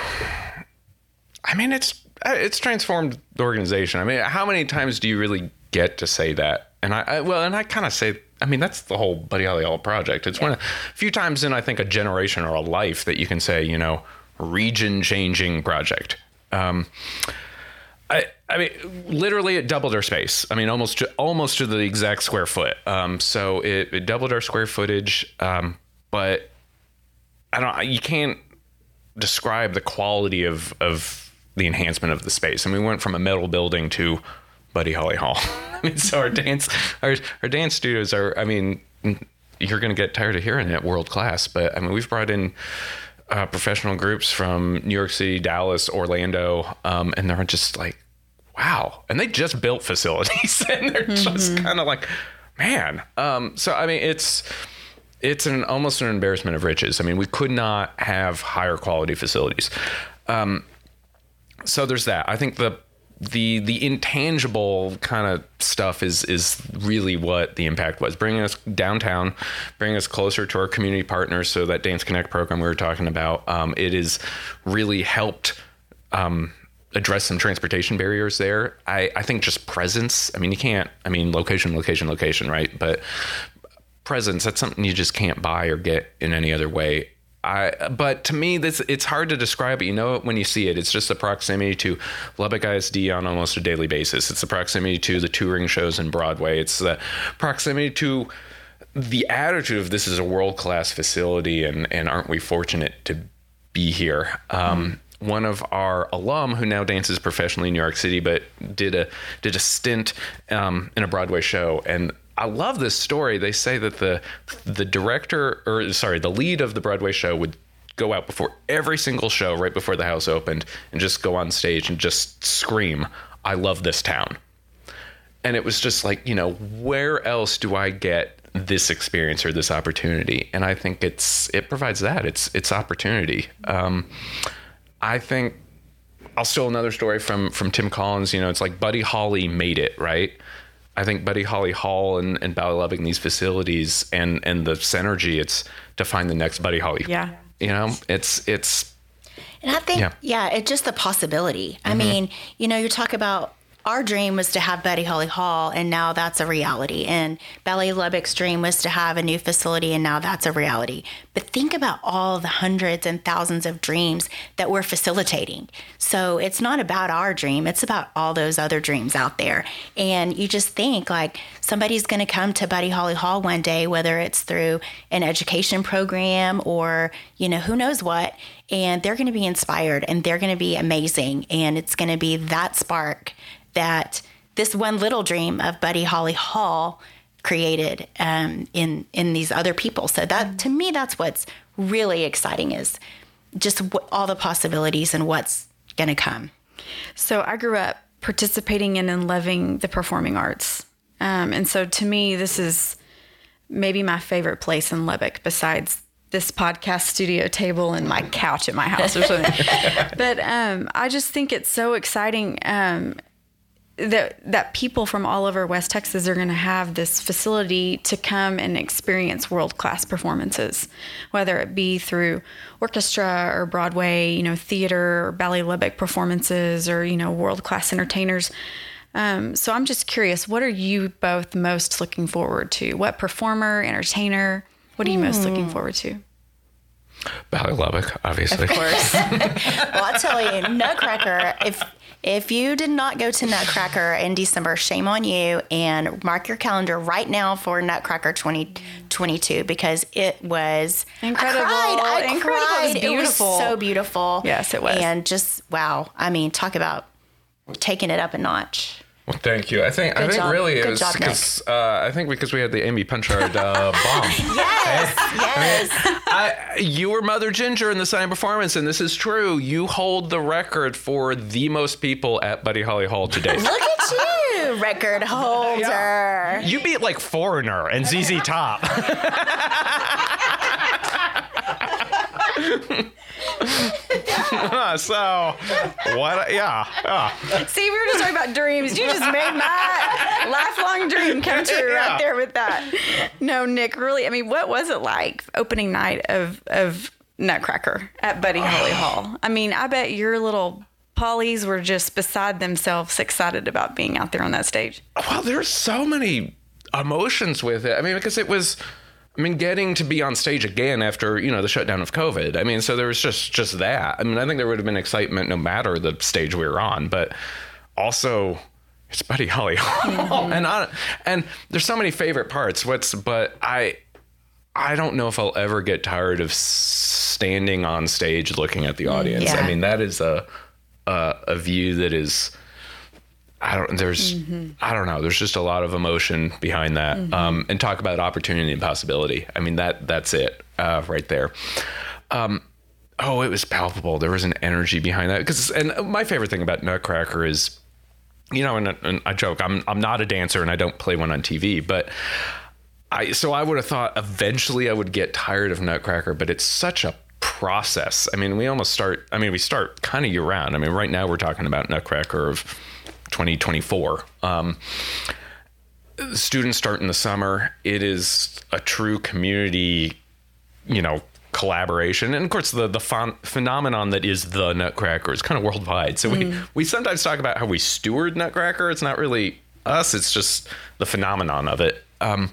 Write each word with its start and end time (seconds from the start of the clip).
I 1.45 1.55
mean, 1.55 1.73
it's 1.73 2.03
it's 2.25 2.59
transformed 2.59 3.19
the 3.35 3.43
organization. 3.43 4.01
I 4.01 4.05
mean, 4.05 4.21
how 4.21 4.47
many 4.47 4.65
times 4.65 5.01
do 5.01 5.09
you 5.09 5.19
really 5.19 5.51
get 5.71 5.99
to 5.99 6.07
say 6.07 6.33
that? 6.35 6.73
And 6.83 6.95
I, 6.95 7.01
I 7.03 7.21
well, 7.21 7.43
and 7.43 7.55
I 7.55 7.63
kind 7.63 7.87
of 7.87 7.93
say, 7.93 8.21
I 8.41 8.47
mean, 8.47 8.61
that's 8.61 8.83
the 8.83 8.97
whole 8.97 9.15
Buddy 9.15 9.45
Holly 9.45 9.65
Hall 9.65 9.79
project. 9.79 10.27
It's 10.27 10.41
one 10.41 10.53
of 10.53 10.59
a 10.59 10.97
few 10.97 11.11
times 11.11 11.45
in 11.45 11.53
I 11.53 11.61
think 11.61 11.79
a 11.79 11.85
generation 11.85 12.45
or 12.45 12.55
a 12.55 12.61
life 12.61 13.05
that 13.05 13.19
you 13.19 13.27
can 13.27 13.41
say, 13.41 13.63
you 13.63 13.79
know, 13.79 14.03
region 14.39 15.03
changing 15.03 15.63
project. 15.63 16.17
Um, 16.51 16.87
I, 18.11 18.27
I 18.49 18.59
mean, 18.59 18.71
literally, 19.07 19.57
it 19.57 19.69
doubled 19.69 19.95
our 19.95 20.03
space. 20.03 20.45
I 20.51 20.55
mean, 20.55 20.69
almost 20.69 20.99
to, 20.99 21.11
almost 21.17 21.59
to 21.59 21.67
the 21.67 21.79
exact 21.79 22.23
square 22.25 22.47
foot. 22.47 22.77
Um, 22.87 23.21
so 23.21 23.61
it, 23.61 23.95
it 23.95 24.07
doubled 24.07 24.33
our 24.33 24.43
square 24.43 24.67
footage. 24.67 25.35
Um, 25.41 25.79
but 26.11 26.51
I 27.53 27.61
don't. 27.61 27.87
You 27.87 28.01
can't 28.01 28.39
describe 29.19 29.75
the 29.75 29.81
quality 29.81 30.45
of 30.45 30.73
of 30.81 31.33
the 31.57 31.67
enhancement 31.67 32.13
of 32.13 32.23
the 32.23 32.31
space. 32.31 32.65
And 32.65 32.73
we 32.73 32.81
went 32.81 33.03
from 33.03 33.15
a 33.15 33.19
metal 33.19 33.49
building 33.49 33.91
to 33.91 34.21
Buddy 34.73 34.93
Holly 34.93 35.17
Hall. 35.17 35.37
I 35.39 35.81
mean, 35.83 35.97
so 35.99 36.19
our 36.19 36.31
dance 36.31 36.69
our 37.03 37.17
our 37.43 37.49
dance 37.49 37.75
studios 37.75 38.13
are. 38.13 38.35
I 38.39 38.45
mean, 38.45 38.81
you're 39.61 39.81
going 39.81 39.95
to 39.95 40.01
get 40.01 40.15
tired 40.15 40.37
of 40.37 40.43
hearing 40.43 40.69
it 40.69 40.83
world 40.83 41.11
class, 41.11 41.49
but 41.49 41.77
I 41.77 41.81
mean, 41.81 41.93
we've 41.93 42.09
brought 42.09 42.31
in. 42.31 42.55
Uh, 43.31 43.47
professional 43.47 43.97
groups 43.97 44.31
from 44.31 44.83
New 44.85 44.95
York 44.95 45.09
City, 45.09 45.39
Dallas, 45.39 45.89
Orlando, 45.89 46.77
um, 46.85 47.15
and 47.17 47.31
they're 47.31 47.45
just 47.45 47.79
like, 47.79 47.97
wow. 48.59 49.05
And 49.09 49.19
they 49.19 49.27
just 49.27 49.63
built 49.63 49.83
facilities, 49.83 50.63
and 50.71 50.91
they're 50.91 51.07
just 51.07 51.57
kind 51.57 51.81
of 51.81 51.87
like, 51.87 52.07
man. 52.59 53.03
Um, 53.17 53.57
so 53.57 53.73
I 53.73 53.87
mean, 53.87 54.03
it's 54.03 54.43
it's 55.23 55.47
an 55.47 55.65
almost 55.65 56.03
an 56.03 56.09
embarrassment 56.09 56.57
of 56.57 56.65
riches. 56.65 57.01
I 57.01 57.05
mean, 57.05 57.17
we 57.17 57.27
could 57.27 57.51
not 57.51 57.93
have 57.99 58.41
higher 58.41 58.77
quality 58.77 59.15
facilities. 59.15 59.71
Um, 60.27 60.65
so 61.65 61.87
there's 61.87 62.05
that. 62.07 62.29
I 62.29 62.37
think 62.37 62.57
the 62.57 62.79
the 63.23 63.61
the 63.61 63.85
intangible 63.87 64.97
kind 65.01 65.29
of 65.29 65.45
stuff 65.61 66.03
is 66.03 66.25
is 66.25 66.61
really 66.81 67.17
what 67.17 67.55
the 67.55 67.67
impact 67.67 68.01
was 68.01 68.17
bringing 68.17 68.43
us 68.43 68.57
downtown 68.75 69.33
bringing 69.79 69.97
us 69.97 70.09
closer 70.09 70.45
to 70.45 70.59
our 70.59 70.67
community 70.67 71.05
partners 71.05 71.49
so 71.49 71.65
that 71.65 71.85
dance 71.85 72.03
connect 72.03 72.31
program 72.31 72.59
we 72.59 72.67
were 72.67 72.75
talking 72.75 73.07
about 73.07 73.49
um, 73.49 73.75
it 73.77 73.93
has 73.93 74.19
really 74.65 75.03
helped 75.03 75.61
um, 76.11 76.53
address 76.97 77.23
some 77.23 77.39
transportation 77.39 77.97
barriers 77.97 78.39
there 78.39 78.77
I, 78.89 79.13
I 79.15 79.23
think 79.23 79.45
just 79.45 79.67
presence 79.69 80.33
i 80.35 80.39
mean 80.39 80.51
you 80.51 80.59
can't 80.59 80.91
i 81.05 81.09
mean 81.09 81.31
location 81.31 81.77
location 81.77 82.09
location 82.09 82.51
right 82.51 82.77
but 82.77 82.99
presence 84.05 84.45
that's 84.45 84.59
something 84.59 84.85
you 84.85 84.93
just 84.93 85.15
can't 85.15 85.41
buy 85.41 85.67
or 85.67 85.77
get 85.77 86.13
in 86.21 86.33
any 86.33 86.53
other 86.53 86.69
way 86.69 87.09
I, 87.45 87.89
but 87.89 88.25
to 88.25 88.35
me, 88.35 88.59
this 88.59 88.81
it's 88.87 89.05
hard 89.05 89.29
to 89.31 89.37
describe 89.37 89.83
it. 89.83 89.87
You 89.87 89.93
know 89.93 90.15
it 90.15 90.25
when 90.25 90.37
you 90.37 90.45
see 90.45 90.69
it. 90.69 90.79
It's 90.79 90.93
just 90.93 91.09
the 91.09 91.17
proximity 91.17 91.75
to 91.77 91.99
Lubbock 92.39 92.65
ISD 92.65 93.11
on 93.11 93.27
almost 93.27 93.57
a 93.57 93.61
daily 93.61 93.89
basis. 93.89 94.31
It's 94.31 94.41
the 94.41 94.47
proximity 94.47 94.99
to 94.99 95.19
the 95.19 95.29
touring 95.29 95.67
shows 95.67 95.99
in 95.99 96.11
Broadway. 96.11 96.61
It's 96.61 96.79
the 96.79 97.01
proximity 97.39 97.91
to 97.91 98.29
the 98.95 99.27
attitude 99.29 99.81
of 99.81 99.91
this 99.91 100.07
is 100.07 100.19
a 100.19 100.25
world 100.25 100.57
class 100.57 100.93
facility, 100.93 101.65
and 101.65 101.93
and 101.93 102.09
aren't 102.09 102.29
we 102.29 102.39
fortunate 102.39 102.95
to 103.07 103.19
be 103.73 103.91
here? 103.91 104.41
Um, 104.51 105.01
One 105.19 105.45
of 105.45 105.65
our 105.71 106.09
alum 106.13 106.55
who 106.55 106.67
now 106.67 106.85
dances 106.85 107.19
professionally 107.19 107.69
in 107.69 107.75
New 107.75 107.81
York 107.81 107.97
City, 107.97 108.21
but 108.21 108.43
did 108.77 108.95
a 108.95 109.09
did 109.41 109.57
a 109.57 109.61
stint 109.61 110.13
um, 110.51 110.93
in 110.97 111.03
a 111.03 111.09
Broadway 111.09 111.41
show, 111.41 111.83
and 111.87 112.13
I 112.43 112.47
love 112.47 112.81
this 112.81 112.97
story. 112.97 113.39
They 113.39 113.53
say 113.53 113.79
that 113.79 113.99
the 113.99 114.21
the 114.65 114.85
director 114.85 115.63
or 115.65 115.93
sorry, 115.93 116.19
the 116.19 116.29
lead 116.29 116.61
of 116.61 116.75
the 116.75 116.81
Broadway 116.81 117.13
show 117.13 117.37
would 117.37 117.57
go 117.95 118.13
out 118.13 118.27
before 118.27 118.51
every 118.69 118.99
single 118.99 119.31
show 119.31 119.55
right 119.55 119.73
before 119.73 119.95
the 119.95 120.05
house 120.05 120.27
opened 120.27 120.65
and 120.91 121.01
just 121.01 121.23
go 121.23 121.37
on 121.37 121.53
stage 121.53 121.89
and 121.89 122.01
just 122.01 122.45
scream, 122.45 123.07
"I 123.45 123.55
love 123.55 123.85
this 123.85 124.03
town." 124.03 124.39
And 125.45 125.55
it 125.55 125.65
was 125.65 125.79
just 125.79 126.03
like, 126.03 126.27
you 126.27 126.35
know, 126.35 126.55
where 126.55 127.25
else 127.25 127.59
do 127.59 127.77
I 127.77 127.91
get 127.91 128.41
this 128.55 128.91
experience 128.91 129.47
or 129.47 129.53
this 129.53 129.71
opportunity? 129.71 130.51
And 130.53 130.65
I 130.65 130.75
think 130.75 131.05
it's 131.05 131.49
it 131.55 131.69
provides 131.69 132.01
that. 132.01 132.27
It's 132.27 132.53
it's 132.57 132.73
opportunity. 132.73 133.47
Um, 133.69 134.11
I 135.01 135.21
think 135.21 135.55
I'll 136.37 136.45
steal 136.45 136.67
another 136.67 136.91
story 136.91 137.21
from 137.21 137.53
from 137.53 137.71
Tim 137.71 137.89
Collins. 137.89 138.35
You 138.35 138.41
know, 138.41 138.51
it's 138.51 138.61
like 138.61 138.81
Buddy 138.81 139.01
Holly 139.01 139.47
made 139.47 139.79
it 139.79 139.97
right. 139.97 140.33
I 140.97 141.05
think 141.05 141.25
Buddy 141.25 141.43
Holly 141.43 141.73
Hall 141.73 142.19
and, 142.19 142.39
and 142.43 142.55
Ballet 142.55 142.75
Lubbock 142.75 142.99
and 142.99 143.07
these 143.07 143.19
facilities 143.19 144.05
and 144.13 144.41
and 144.43 144.67
the 144.67 144.75
synergy 144.75 145.41
it's 145.41 145.65
to 145.97 146.05
find 146.05 146.29
the 146.29 146.35
next 146.35 146.59
Buddy 146.61 146.79
Holly. 146.79 147.05
Yeah. 147.09 147.31
You 147.61 147.69
know, 147.69 147.95
it's 148.09 148.47
it's 148.49 148.93
And 149.63 149.75
I 149.75 149.79
think, 149.81 150.01
Yeah. 150.01 150.13
yeah, 150.21 150.49
it's 150.49 150.69
just 150.69 150.85
the 150.85 150.93
possibility. 150.93 151.79
I 151.85 151.91
mm-hmm. 151.91 151.99
mean, 151.99 152.29
you 152.59 152.69
know, 152.69 152.77
you 152.77 152.89
talk 152.89 153.13
about 153.13 153.55
our 153.85 154.03
dream 154.03 154.37
was 154.37 154.53
to 154.53 154.61
have 154.61 154.83
Buddy 154.83 155.05
Holly 155.05 155.27
Hall, 155.27 155.71
and 155.71 155.91
now 155.91 156.13
that's 156.13 156.41
a 156.41 156.47
reality. 156.47 157.05
And 157.05 157.39
Ballet 157.65 157.93
Lubbock's 157.93 158.35
dream 158.35 158.63
was 158.63 158.79
to 158.83 158.89
have 158.89 159.17
a 159.17 159.23
new 159.23 159.39
facility, 159.39 159.93
and 159.93 160.03
now 160.03 160.19
that's 160.19 160.47
a 160.47 160.53
reality. 160.53 161.03
But 161.35 161.51
think 161.51 161.75
about 161.75 161.99
all 162.03 162.39
the 162.39 162.49
hundreds 162.49 163.07
and 163.07 163.25
thousands 163.25 163.67
of 163.67 163.81
dreams 163.81 164.29
that 164.57 164.71
we're 164.71 164.83
facilitating. 164.83 165.69
So 165.99 166.39
it's 166.39 166.61
not 166.61 166.79
about 166.79 167.11
our 167.11 167.35
dream, 167.35 167.67
it's 167.67 167.83
about 167.83 168.09
all 168.15 168.35
those 168.35 168.59
other 168.59 168.81
dreams 168.81 169.17
out 169.17 169.39
there. 169.39 169.65
And 169.97 170.37
you 170.37 170.47
just 170.47 170.71
think 170.71 171.11
like 171.11 171.39
somebody's 171.61 172.07
going 172.07 172.21
to 172.21 172.27
come 172.27 172.53
to 172.55 172.67
Buddy 172.67 172.91
Holly 172.91 173.15
Hall 173.15 173.43
one 173.43 173.63
day, 173.63 173.87
whether 173.87 174.19
it's 174.19 174.43
through 174.43 174.81
an 175.11 175.23
education 175.23 175.83
program 175.83 176.61
or, 176.65 177.11
you 177.37 177.49
know, 177.49 177.59
who 177.59 177.77
knows 177.77 178.03
what. 178.03 178.35
And 178.71 179.03
they're 179.03 179.17
going 179.17 179.27
to 179.27 179.33
be 179.33 179.45
inspired 179.45 180.05
and 180.07 180.23
they're 180.25 180.39
going 180.39 180.53
to 180.53 180.59
be 180.59 180.77
amazing. 180.77 181.47
And 181.51 181.77
it's 181.77 181.95
going 181.95 182.11
to 182.11 182.17
be 182.17 182.37
that 182.37 182.77
spark 182.77 183.33
that 183.75 184.23
this 184.55 184.75
one 184.75 184.99
little 184.99 185.23
dream 185.23 185.61
of 185.61 185.81
Buddy 185.81 186.05
Holly 186.05 186.33
Hall 186.35 187.01
created 187.43 188.07
um, 188.19 188.67
in 188.73 189.07
in 189.13 189.33
these 189.33 189.51
other 189.51 189.75
people. 189.75 190.09
So 190.09 190.25
that 190.27 190.59
to 190.61 190.69
me, 190.69 190.91
that's 190.91 191.19
what's 191.19 191.47
really 191.77 192.25
exciting 192.25 192.73
is 192.73 192.99
just 193.57 193.81
what, 193.81 194.09
all 194.13 194.27
the 194.27 194.37
possibilities 194.37 195.15
and 195.15 195.27
what's 195.27 195.67
going 195.97 196.09
to 196.09 196.15
come. 196.15 196.51
So 197.15 197.43
I 197.47 197.57
grew 197.57 197.77
up 197.77 197.97
participating 198.21 198.97
in 198.97 199.09
and 199.09 199.27
loving 199.27 199.79
the 199.79 199.89
performing 199.89 200.37
arts. 200.37 200.87
Um, 201.21 201.53
and 201.53 201.69
so 201.69 201.85
to 201.85 202.05
me, 202.05 202.37
this 202.37 202.59
is 202.59 202.97
maybe 203.69 204.03
my 204.03 204.19
favorite 204.19 204.61
place 204.61 204.93
in 204.93 205.07
Lubbock 205.07 205.43
besides 205.43 206.03
this 206.31 206.51
podcast 206.51 207.03
studio 207.03 207.47
table 207.47 207.93
and 207.93 208.09
my 208.09 208.23
couch 208.23 208.69
at 208.69 208.75
my 208.75 208.89
house 208.89 209.17
or 209.17 209.23
something. 209.23 209.53
but 210.17 210.41
um, 210.41 210.89
I 210.95 211.09
just 211.09 211.31
think 211.31 211.53
it's 211.53 211.69
so 211.69 211.93
exciting 211.93 212.59
um, 212.63 213.17
that 214.11 214.39
that 214.45 214.75
people 214.75 215.07
from 215.07 215.25
all 215.25 215.47
over 215.47 215.67
West 215.67 215.91
Texas 215.91 216.27
are 216.27 216.35
going 216.35 216.49
to 216.49 216.55
have 216.55 216.95
this 216.95 217.21
facility 217.21 217.99
to 217.99 218.17
come 218.17 218.59
and 218.59 218.77
experience 218.77 219.51
world 219.51 219.79
class 219.79 220.05
performances, 220.05 220.89
whether 221.31 221.59
it 221.59 221.75
be 221.75 221.99
through 221.99 222.43
orchestra 222.81 223.51
or 223.55 223.67
Broadway, 223.67 224.35
you 224.35 224.43
know, 224.43 224.57
theater 224.57 225.27
or 225.27 225.33
ballet 225.33 225.63
Lubbock 225.63 225.97
performances 225.97 226.89
or 226.89 227.05
you 227.05 227.17
know 227.17 227.31
world 227.31 227.63
class 227.63 227.93
entertainers. 227.93 228.51
Um, 229.15 229.55
so 229.57 229.73
I'm 229.73 229.85
just 229.85 230.07
curious, 230.07 230.49
what 230.49 230.63
are 230.63 230.69
you 230.69 231.11
both 231.21 231.55
most 231.55 232.01
looking 232.01 232.27
forward 232.27 232.71
to? 232.73 232.95
What 232.95 233.19
performer, 233.19 233.83
entertainer? 233.83 234.65
What 234.97 235.07
are 235.07 235.11
you 235.11 235.19
most 235.19 235.45
looking 235.45 235.69
forward 235.69 235.95
to? 235.97 236.19
Ballet 237.51 237.73
Lubbock, 237.73 238.21
obviously. 238.25 238.65
Of 238.65 238.71
course. 238.71 239.15
well, 239.15 240.05
I 240.05 240.19
tell 240.19 240.41
you, 240.41 240.69
Nutcracker. 240.69 241.55
If 241.65 241.83
if 242.23 242.53
you 242.53 242.77
did 242.77 242.91
not 242.91 243.19
go 243.19 243.33
to 243.33 243.47
Nutcracker 243.47 244.15
in 244.15 244.35
December, 244.35 244.77
shame 244.77 245.09
on 245.09 245.25
you. 245.25 245.61
And 245.71 246.23
mark 246.23 246.47
your 246.47 246.57
calendar 246.57 246.99
right 246.99 247.29
now 247.29 247.57
for 247.57 247.83
Nutcracker 247.83 248.33
2022 248.33 249.65
because 249.65 250.07
it 250.13 250.43
was 250.43 251.05
Incredible. 251.21 251.65
I 251.67 251.97
cried. 251.99 252.29
I 252.29 252.33
Incredible. 252.33 252.35
It 252.35 252.35
was 252.35 252.43
cried. 252.43 252.91
It 252.91 252.93
was 252.95 253.01
beautiful. 253.01 253.59
so 253.59 253.77
beautiful. 253.77 254.43
Yes, 254.45 254.73
it 254.73 254.83
was. 254.83 254.97
And 254.99 255.27
just 255.27 255.63
wow. 255.71 256.11
I 256.17 256.31
mean, 256.31 256.53
talk 256.53 256.77
about 256.77 257.07
taking 257.81 258.11
it 258.11 258.21
up 258.21 258.35
a 258.35 258.39
notch. 258.39 259.03
Well, 259.27 259.39
thank 259.39 259.71
you. 259.71 259.85
I 259.85 259.91
think 259.91 260.17
I 260.17 260.23
think 260.23 260.43
job. 260.43 260.51
really 260.53 260.75
it 260.75 260.83
Good 260.83 260.91
was 260.91 261.13
because 261.13 261.63
uh, 261.69 262.01
I 262.03 262.11
think 262.11 262.29
because 262.29 262.53
we 262.53 262.59
had 262.61 262.73
the 262.73 262.85
Amy 262.85 263.05
Punchard 263.05 263.57
uh, 263.57 263.93
bomb. 263.93 264.31
Yes, 264.85 265.15
yes. 265.35 265.89
I, 266.27 266.77
you 266.79 267.11
were 267.11 267.23
Mother 267.23 267.51
Ginger 267.51 267.91
in 267.91 267.99
the 267.99 268.05
silent 268.07 268.31
performance, 268.31 268.75
and 268.77 268.87
this 268.87 269.01
is 269.01 269.15
true. 269.15 269.59
You 269.59 269.87
hold 269.87 270.29
the 270.29 270.41
record 270.41 270.97
for 270.97 271.35
the 271.35 271.69
most 271.69 271.97
people 271.97 272.43
at 272.43 272.65
Buddy 272.65 272.83
Holly 272.83 273.07
Hall 273.07 273.29
today. 273.29 273.57
Look 273.57 273.81
at 273.81 274.11
you, 274.57 274.83
record 274.83 275.23
holder. 275.23 276.61
you 276.65 276.83
beat 276.83 277.01
like 277.01 277.21
Foreigner 277.21 277.89
and 277.89 278.05
ZZ 278.05 278.43
Top. 278.43 278.83
so 284.99 285.55
what? 286.17 286.53
Yeah, 286.53 286.87
yeah. 287.05 287.67
See, 287.67 287.89
we 287.91 287.99
were 287.99 288.05
just 288.07 288.19
talking 288.21 288.37
about 288.37 288.55
dreams. 288.55 288.99
You 288.99 289.07
just 289.07 289.21
made 289.21 289.53
my 289.55 290.47
lifelong 290.51 291.09
dream 291.09 291.43
come 291.43 291.65
true 291.65 291.77
Yeah. 291.93 291.95
right 292.09 292.19
there 292.19 292.37
with 292.37 292.55
that. 292.55 292.85
No, 293.41 293.65
Nick, 293.65 293.97
really, 293.97 294.27
I 294.27 294.31
mean, 294.31 294.49
what 294.49 294.69
was 294.69 294.91
it 294.91 295.03
like 295.03 295.45
opening 295.55 295.93
night 295.93 296.25
of 296.29 296.63
of 296.69 297.11
Nutcracker 297.39 298.11
at 298.21 298.41
Buddy 298.41 298.61
Holly 298.61 298.91
Hall? 298.93 299.37
I 299.43 299.49
mean, 299.49 299.73
I 299.73 299.87
bet 299.87 300.13
your 300.13 300.39
little 300.39 300.85
Pollies 301.15 301.67
were 301.67 301.81
just 301.81 302.15
beside 302.15 302.59
themselves 302.61 303.19
excited 303.19 303.69
about 303.69 303.95
being 303.95 304.17
out 304.19 304.33
there 304.33 304.43
on 304.43 304.51
that 304.53 304.67
stage. 304.67 305.03
Well, 305.31 305.43
there's 305.43 305.69
so 305.69 306.05
many 306.07 306.57
emotions 306.95 307.63
with 307.63 307.85
it. 307.87 307.97
I 307.99 308.03
mean, 308.03 308.15
because 308.15 308.39
it 308.39 308.49
was, 308.49 308.77
I 309.37 309.41
mean, 309.41 309.57
getting 309.57 309.95
to 309.95 310.05
be 310.05 310.21
on 310.21 310.37
stage 310.37 310.65
again 310.65 311.01
after 311.01 311.39
you 311.39 311.51
know 311.51 311.63
the 311.63 311.69
shutdown 311.69 312.03
of 312.03 312.13
COVID. 312.13 312.57
I 312.57 312.65
mean, 312.65 312.83
so 312.83 312.97
there 312.97 313.07
was 313.07 313.21
just 313.21 313.53
just 313.53 313.79
that. 313.79 314.17
I 314.19 314.25
mean, 314.25 314.39
I 314.39 314.47
think 314.47 314.59
there 314.59 314.67
would 314.67 314.79
have 314.79 314.85
been 314.85 314.97
excitement 314.97 315.49
no 315.49 315.57
matter 315.57 315.99
the 315.99 316.17
stage 316.21 316.55
we 316.55 316.67
were 316.67 316.81
on, 316.81 317.09
but 317.09 317.33
also 317.97 318.59
it's 319.09 319.23
Buddy 319.23 319.47
Holly 319.47 319.77
Hall, 319.77 320.45
mm-hmm. 320.45 320.53
and 320.53 320.67
I, 320.67 320.89
and 321.25 321.45
there's 321.71 321.85
so 321.85 321.97
many 321.97 322.11
favorite 322.11 322.49
parts. 322.49 322.85
What's 322.85 323.15
but 323.15 323.57
I. 323.63 323.99
I 324.75 324.97
don't 324.97 325.17
know 325.17 325.29
if 325.29 325.39
I'll 325.39 325.53
ever 325.55 325.83
get 325.83 326.03
tired 326.03 326.41
of 326.41 326.51
standing 326.51 327.85
on 327.85 328.07
stage 328.07 328.57
looking 328.57 328.87
at 328.87 328.97
the 328.97 329.09
audience. 329.09 329.45
Yeah. 329.45 329.57
I 329.57 329.67
mean, 329.67 329.81
that 329.81 330.01
is 330.01 330.19
a 330.23 330.47
a, 331.07 331.35
a 331.49 331.57
view 331.57 331.97
that 331.97 332.15
is 332.15 332.53
I 333.63 333.77
don't 333.77 333.97
there's 333.97 334.35
I 334.81 334.93
don't 334.93 335.07
know. 335.07 335.23
There's 335.23 335.39
just 335.39 335.55
a 335.55 335.61
lot 335.61 335.85
of 335.85 335.95
emotion 335.95 336.53
behind 336.61 336.97
that. 336.97 337.17
Um, 337.33 337.65
and 337.69 337.81
talk 337.81 338.01
about 338.01 338.19
opportunity 338.19 338.73
and 338.73 338.83
possibility. 338.83 339.47
I 339.55 339.61
mean 339.61 339.77
that 339.77 340.07
that's 340.09 340.35
it 340.35 340.61
uh, 340.79 341.03
right 341.07 341.27
there. 341.29 341.53
Um, 342.31 342.63
oh 343.21 343.43
it 343.43 343.49
was 343.49 343.65
palpable. 343.65 344.19
There 344.19 344.33
was 344.33 344.45
an 344.45 344.55
energy 344.63 344.99
behind 344.99 345.31
that. 345.31 345.39
Because 345.39 345.71
and 345.71 345.93
my 346.09 346.25
favorite 346.25 346.51
thing 346.51 346.63
about 346.63 346.83
Nutcracker 346.83 347.47
is 347.47 347.79
you 348.53 348.65
know 348.65 348.77
and, 348.77 348.89
and 348.89 349.23
I 349.25 349.33
joke 349.33 349.63
I'm 349.63 349.85
I'm 349.87 350.01
not 350.01 350.21
a 350.21 350.27
dancer 350.27 350.61
and 350.61 350.71
I 350.71 350.77
don't 350.77 350.99
play 350.99 351.15
one 351.15 351.31
on 351.31 351.41
TV 351.41 351.87
but 351.87 352.09
I 353.13 353.31
so 353.33 353.53
I 353.53 353.63
would 353.63 353.77
have 353.77 353.87
thought 353.87 354.17
eventually 354.17 354.91
I 354.91 354.93
would 354.93 355.13
get 355.13 355.35
tired 355.35 355.71
of 355.71 355.81
Nutcracker, 355.81 356.35
but 356.35 356.51
it's 356.51 356.65
such 356.65 357.05
a 357.05 357.15
process. 357.41 358.29
I 358.33 358.39
mean, 358.39 358.57
we 358.57 358.67
almost 358.67 358.93
start. 358.93 359.29
I 359.31 359.39
mean, 359.39 359.53
we 359.53 359.59
start 359.59 360.01
kind 360.03 360.25
of 360.25 360.33
year 360.33 360.43
round. 360.43 360.75
I 360.75 360.79
mean, 360.79 360.91
right 360.91 361.11
now 361.11 361.29
we're 361.29 361.37
talking 361.37 361.67
about 361.67 361.91
Nutcracker 361.91 362.49
of 362.49 362.65
2024. 363.33 364.25
Um, 364.43 364.77
students 366.35 366.79
start 366.79 367.01
in 367.01 367.07
the 367.07 367.15
summer. 367.15 367.75
It 367.85 368.03
is 368.03 368.61
a 368.71 368.79
true 368.79 369.19
community, 369.19 370.13
you 370.87 371.03
know, 371.03 371.23
collaboration, 371.53 372.35
and 372.35 372.45
of 372.45 372.51
course 372.51 372.71
the 372.71 372.89
the 372.89 372.99
phen- 372.99 373.37
phenomenon 373.45 374.11
that 374.11 374.25
is 374.25 374.51
the 374.51 374.73
Nutcracker 374.73 375.33
is 375.33 375.43
kind 375.43 375.59
of 375.59 375.65
worldwide. 375.65 376.19
So 376.19 376.31
we 376.31 376.55
we 376.75 376.85
sometimes 376.85 377.23
talk 377.23 377.39
about 377.39 377.59
how 377.59 377.67
we 377.67 377.79
steward 377.79 378.37
Nutcracker. 378.37 378.91
It's 378.91 379.03
not 379.03 379.19
really 379.19 379.61
us. 379.85 380.15
It's 380.15 380.33
just 380.33 380.69
the 380.99 381.07
phenomenon 381.07 381.69
of 381.69 381.81
it. 381.81 382.05
Um, 382.21 382.53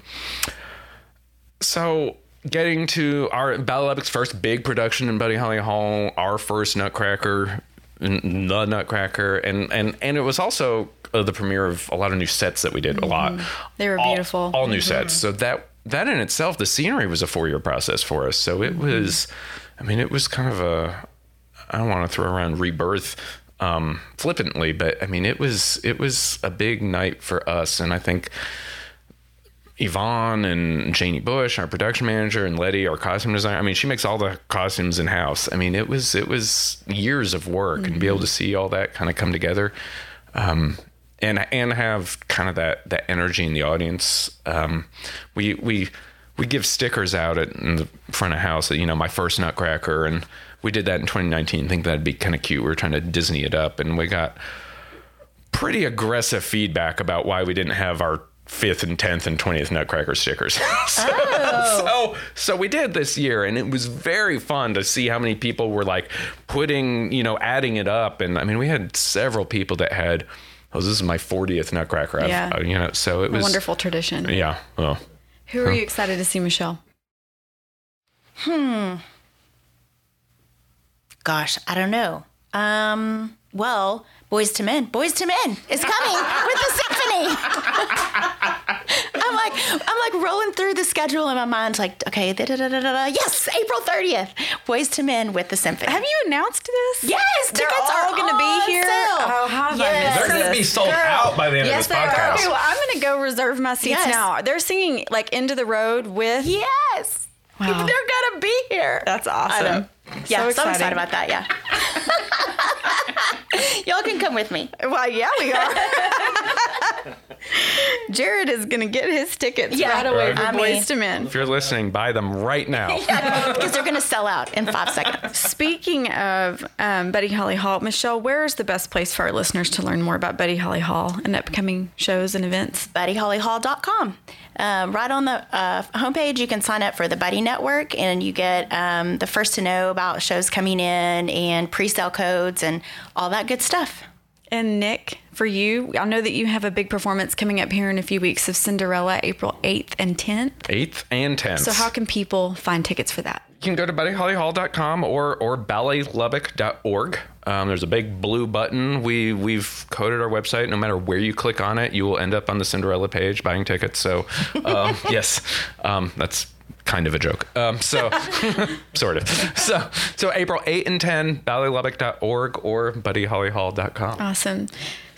so 1.60 2.16
getting 2.48 2.86
to 2.88 3.28
our 3.32 3.58
Ballet 3.58 3.86
Lubbock's 3.88 4.08
first 4.08 4.40
big 4.40 4.64
production 4.64 5.08
in 5.08 5.18
Buddy 5.18 5.36
Holly 5.36 5.58
Hall, 5.58 6.12
our 6.16 6.38
first 6.38 6.76
Nutcracker, 6.76 7.62
the 8.00 8.64
Nutcracker, 8.66 9.36
and 9.38 9.72
and 9.72 9.96
and 10.00 10.16
it 10.16 10.22
was 10.22 10.38
also 10.38 10.88
uh, 11.12 11.22
the 11.22 11.32
premiere 11.32 11.66
of 11.66 11.88
a 11.92 11.96
lot 11.96 12.12
of 12.12 12.18
new 12.18 12.26
sets 12.26 12.62
that 12.62 12.72
we 12.72 12.80
did. 12.80 12.98
A 13.02 13.06
lot. 13.06 13.38
They 13.76 13.88
were 13.88 13.98
All- 13.98 14.14
beautiful. 14.14 14.50
All, 14.54 14.66
new 14.66 14.80
sets. 14.80 15.12
So 15.12 15.32
that 15.32 15.68
that 15.86 16.08
in 16.08 16.18
itself, 16.20 16.58
the 16.58 16.66
scenery 16.66 17.06
was 17.06 17.22
a 17.22 17.26
four 17.26 17.48
year 17.48 17.60
process 17.60 18.02
for 18.02 18.26
us. 18.26 18.36
So 18.36 18.62
it 18.62 18.76
was, 18.76 19.28
I 19.78 19.84
mean, 19.84 19.98
it 19.98 20.10
was 20.10 20.28
kind 20.28 20.48
of 20.48 20.60
a. 20.60 21.08
I 21.70 21.78
don't 21.78 21.88
want 21.88 22.08
to 22.08 22.12
throw 22.12 22.30
around 22.30 22.58
rebirth 22.58 23.16
um, 23.60 24.00
flippantly, 24.16 24.72
but 24.72 25.00
I 25.02 25.06
mean, 25.06 25.24
it 25.24 25.38
was 25.38 25.80
it 25.84 25.98
was 25.98 26.38
a 26.42 26.50
big 26.50 26.82
night 26.82 27.22
for 27.22 27.48
us, 27.48 27.80
and 27.80 27.92
I 27.92 27.98
think. 27.98 28.30
Yvonne 29.80 30.44
and 30.44 30.94
Janie 30.94 31.20
Bush, 31.20 31.58
our 31.58 31.66
production 31.66 32.06
manager, 32.06 32.44
and 32.44 32.58
Letty, 32.58 32.86
our 32.86 32.98
costume 32.98 33.32
designer. 33.32 33.58
I 33.58 33.62
mean, 33.62 33.74
she 33.74 33.86
makes 33.86 34.04
all 34.04 34.18
the 34.18 34.38
costumes 34.48 34.98
in 34.98 35.06
house. 35.06 35.50
I 35.50 35.56
mean, 35.56 35.74
it 35.74 35.88
was 35.88 36.14
it 36.14 36.28
was 36.28 36.84
years 36.86 37.32
of 37.32 37.48
work, 37.48 37.86
and 37.86 37.98
be 37.98 38.06
able 38.06 38.20
to 38.20 38.26
see 38.26 38.54
all 38.54 38.68
that 38.68 38.92
kind 38.92 39.08
of 39.08 39.16
come 39.16 39.32
together, 39.32 39.72
um, 40.34 40.76
and 41.20 41.46
and 41.50 41.72
have 41.72 42.18
kind 42.28 42.50
of 42.50 42.56
that 42.56 42.88
that 42.90 43.10
energy 43.10 43.46
in 43.46 43.54
the 43.54 43.62
audience. 43.62 44.38
Um, 44.44 44.84
we 45.34 45.54
we 45.54 45.88
we 46.36 46.46
give 46.46 46.66
stickers 46.66 47.14
out 47.14 47.38
at 47.38 47.52
in 47.56 47.76
the 47.76 47.88
front 48.10 48.34
of 48.34 48.40
house. 48.40 48.70
You 48.70 48.84
know, 48.84 48.96
my 48.96 49.08
first 49.08 49.40
Nutcracker, 49.40 50.04
and 50.04 50.26
we 50.60 50.70
did 50.70 50.84
that 50.84 51.00
in 51.00 51.06
2019. 51.06 51.64
I 51.64 51.68
think 51.68 51.84
that'd 51.84 52.04
be 52.04 52.12
kind 52.12 52.34
of 52.34 52.42
cute. 52.42 52.62
We 52.62 52.68
were 52.68 52.74
trying 52.74 52.92
to 52.92 53.00
Disney 53.00 53.44
it 53.44 53.54
up, 53.54 53.80
and 53.80 53.96
we 53.96 54.08
got 54.08 54.36
pretty 55.52 55.86
aggressive 55.86 56.44
feedback 56.44 57.00
about 57.00 57.24
why 57.24 57.42
we 57.44 57.54
didn't 57.54 57.72
have 57.72 58.02
our 58.02 58.22
fifth 58.50 58.82
and 58.82 58.98
tenth 58.98 59.26
and 59.26 59.38
twentieth 59.38 59.70
Nutcracker 59.70 60.14
stickers. 60.14 60.54
so, 60.88 61.06
so 61.78 62.16
so 62.34 62.56
we 62.56 62.68
did 62.68 62.92
this 62.94 63.16
year, 63.16 63.44
and 63.44 63.56
it 63.56 63.70
was 63.70 63.86
very 63.86 64.38
fun 64.38 64.74
to 64.74 64.84
see 64.84 65.08
how 65.08 65.18
many 65.18 65.34
people 65.34 65.70
were 65.70 65.84
like 65.84 66.10
putting 66.48 67.12
you 67.12 67.22
know 67.22 67.38
adding 67.38 67.76
it 67.76 67.88
up, 67.88 68.20
and 68.20 68.38
I 68.38 68.44
mean 68.44 68.58
we 68.58 68.68
had 68.68 68.96
several 68.96 69.44
people 69.44 69.76
that 69.78 69.92
had. 69.92 70.26
Oh, 70.72 70.78
this 70.78 70.86
is 70.88 71.02
my 71.02 71.16
40th 71.16 71.72
Nutcracker. 71.72 72.20
I've- 72.20 72.28
Yeah. 72.28 72.50
uh, 72.54 72.60
you 72.60 72.78
know, 72.78 72.90
so 72.92 73.24
it 73.24 73.30
A 73.30 73.32
was 73.32 73.42
wonderful 73.42 73.74
tradition. 73.74 74.28
Yeah. 74.28 74.56
Well, 74.76 74.98
Who 75.48 75.64
are 75.64 75.72
you 75.72 75.82
excited 75.82 76.16
to 76.18 76.24
see, 76.24 76.38
Michelle? 76.38 76.78
Hmm. 78.36 78.98
Gosh, 81.24 81.58
I 81.66 81.74
don't 81.74 81.90
know. 81.90 82.24
Um, 82.52 83.36
well, 83.52 84.06
Boyz 84.30 84.58
II 84.60 84.66
Men, 84.66 84.86
Boyz 84.86 85.20
II 85.20 85.26
Men 85.26 85.56
is 85.68 85.82
coming 85.84 86.16
with 86.46 86.58
the 86.64 86.70
symphony. 86.80 87.36
I'm 89.22 89.34
like, 89.34 89.52
I'm 89.88 90.12
like 90.14 90.22
rolling 90.24 90.52
through 90.52 90.74
the 90.74 90.84
schedule 90.84 91.28
in 91.28 91.36
my 91.36 91.44
mind, 91.44 91.78
like, 91.80 92.06
okay, 92.06 92.32
da, 92.32 92.44
da, 92.44 92.56
da, 92.56 92.68
da, 92.68 92.80
da, 92.80 92.92
da. 92.92 93.04
yes, 93.06 93.48
April 93.60 93.80
30th, 93.80 94.28
Boyz 94.66 94.96
II 94.98 95.04
Men 95.04 95.32
with 95.32 95.48
the 95.48 95.56
symphony. 95.56 95.90
Have 95.90 96.02
you 96.02 96.22
announced 96.26 96.64
this? 96.64 97.10
Yes, 97.10 97.50
They're 97.52 97.66
tickets 97.66 97.90
all 97.90 98.12
are 98.12 98.16
going 98.16 98.30
to 98.30 98.38
be 98.38 98.72
here. 98.72 98.84
sale. 98.84 99.18
Oh, 99.20 99.48
how 99.50 99.70
have 99.70 99.80
I 99.80 99.84
Yes. 99.84 100.14
missed 100.14 100.18
they're 100.28 100.36
going 100.36 100.46
to 100.46 100.52
be 100.52 100.58
this? 100.58 100.72
sold 100.72 100.88
out 100.90 101.36
by 101.36 101.50
the 101.50 101.58
end 101.58 101.66
Yes, 101.68 101.86
of 101.86 101.88
this 101.88 101.96
they 101.98 102.02
are. 102.04 102.08
podcast. 102.08 102.34
Okay, 102.34 102.46
well, 102.48 102.60
I'm 102.60 102.76
going 102.76 102.94
to 102.94 103.00
go 103.00 103.20
reserve 103.20 103.58
my 103.58 103.74
seats 103.74 103.98
Yes. 103.98 104.08
now. 104.14 104.40
They're 104.42 104.58
singing 104.60 105.06
like 105.10 105.28
"End 105.32 105.50
of 105.50 105.56
the 105.56 105.66
Road" 105.66 106.06
with. 106.06 106.46
Yes. 106.46 107.26
Wow. 107.58 107.66
They're 107.84 108.06
gonna 108.30 108.40
be 108.40 108.62
here. 108.70 109.02
That's 109.04 109.26
awesome. 109.26 109.86
Yeah, 110.28 110.38
so, 110.50 110.62
I'm 110.62 110.70
excited 110.70 110.92
about 110.94 111.10
that. 111.10 111.28
Yeah. 111.28 111.44
Y'all 113.86 114.02
can 114.02 114.18
come 114.18 114.34
with 114.34 114.50
me. 114.50 114.68
Well, 114.82 115.10
yeah, 115.10 115.28
we 115.38 115.52
are. 115.52 115.74
Jared 118.10 118.48
is 118.48 118.66
going 118.66 118.80
to 118.80 118.86
get 118.86 119.08
his 119.08 119.36
tickets 119.36 119.76
Yeah. 119.76 119.90
right 119.92 120.06
away 120.06 120.28
Right. 120.30 120.36
for 120.38 120.44
I 120.46 120.52
Boys 120.52 120.60
mean- 120.74 120.82
to 120.84 120.96
Men. 120.96 121.26
If 121.26 121.34
you're 121.34 121.46
listening, 121.46 121.90
buy 121.90 122.12
them 122.12 122.32
right 122.36 122.68
now. 122.68 122.98
Because 123.50 123.72
they're 123.72 123.84
gonna 123.84 124.00
sell 124.00 124.26
out 124.26 124.52
in 124.54 124.66
five 124.66 124.90
seconds. 124.90 125.36
Speaking 125.38 126.08
of 126.12 126.64
um, 126.78 127.10
Buddy 127.12 127.28
Holly 127.28 127.56
Hall, 127.56 127.80
Michelle, 127.80 128.20
where 128.20 128.44
is 128.44 128.54
the 128.54 128.64
best 128.64 128.90
place 128.90 129.14
for 129.14 129.24
our 129.24 129.32
listeners 129.32 129.68
to 129.70 129.82
learn 129.82 130.02
more 130.02 130.14
about 130.14 130.36
Buddy 130.38 130.56
Holly 130.56 130.80
Hall 130.80 131.16
and 131.24 131.34
upcoming 131.36 131.90
shows 131.96 132.34
and 132.34 132.44
events? 132.44 132.88
BuddyHollyHall.com. 132.88 134.16
Um, 134.58 134.92
right 134.92 135.10
on 135.10 135.24
the 135.24 135.44
uh, 135.54 135.82
homepage, 135.94 136.38
you 136.38 136.46
can 136.46 136.60
sign 136.60 136.82
up 136.82 136.94
for 136.96 137.08
the 137.08 137.16
Buddy 137.16 137.40
Network, 137.40 137.98
and 137.98 138.22
you 138.22 138.32
get 138.32 138.70
um, 138.72 139.18
the 139.18 139.26
first 139.26 139.54
to 139.54 139.62
know 139.62 139.90
about 139.90 140.22
shows 140.22 140.50
coming 140.50 140.80
in 140.80 141.30
and 141.30 141.70
pre-sale 141.70 142.10
codes 142.10 142.62
and 142.62 142.82
all 143.16 143.30
that 143.30 143.46
good 143.46 143.62
stuff. 143.62 144.02
And 144.50 144.80
Nick, 144.80 145.18
for 145.32 145.46
you, 145.46 145.92
I 145.98 146.04
know 146.04 146.20
that 146.20 146.32
you 146.32 146.46
have 146.46 146.64
a 146.64 146.70
big 146.70 146.90
performance 146.90 147.34
coming 147.34 147.60
up 147.60 147.70
here 147.72 147.88
in 147.90 147.98
a 147.98 148.02
few 148.02 148.20
weeks 148.20 148.48
of 148.48 148.56
Cinderella, 148.56 149.20
April 149.22 149.58
8th 149.62 149.94
and 149.98 150.18
10th. 150.18 150.52
8th 150.62 151.04
and 151.10 151.38
10th. 151.38 151.60
So, 151.60 151.72
how 151.72 151.88
can 151.88 152.06
people 152.06 152.54
find 152.54 152.84
tickets 152.84 153.12
for 153.12 153.22
that? 153.22 153.42
You 153.48 153.64
can 153.64 153.74
go 153.74 153.84
to 153.84 153.92
buddyhollyhall.com 153.92 155.04
or 155.04 155.36
or 155.36 155.58
balletlubbock.org. 155.58 157.18
Um, 157.46 157.68
there's 157.68 157.82
a 157.82 157.86
big 157.86 158.20
blue 158.20 158.46
button. 158.46 159.02
We 159.02 159.32
we've 159.32 159.86
coded 159.90 160.20
our 160.20 160.28
website. 160.28 160.68
No 160.68 160.76
matter 160.76 160.96
where 160.96 161.18
you 161.18 161.34
click 161.34 161.60
on 161.60 161.78
it, 161.78 161.92
you 161.92 162.06
will 162.06 162.18
end 162.18 162.32
up 162.32 162.48
on 162.48 162.58
the 162.58 162.64
Cinderella 162.64 163.08
page 163.08 163.42
buying 163.42 163.64
tickets. 163.64 163.98
So 163.98 164.26
um, 164.64 164.96
yes, 165.10 165.42
um, 165.84 166.10
that's 166.16 166.46
kind 166.84 167.06
of 167.06 167.14
a 167.14 167.18
joke. 167.18 167.46
Um, 167.56 167.80
so 167.80 168.10
sort 168.94 169.16
of. 169.18 169.28
So 169.58 169.90
so 170.16 170.32
April 170.32 170.60
8 170.66 170.86
and 170.86 171.00
10, 171.00 171.40
balletlubbock.org 171.42 172.64
or 172.64 172.92
buddyhollyhall.com. 172.92 174.20
Awesome. 174.20 174.66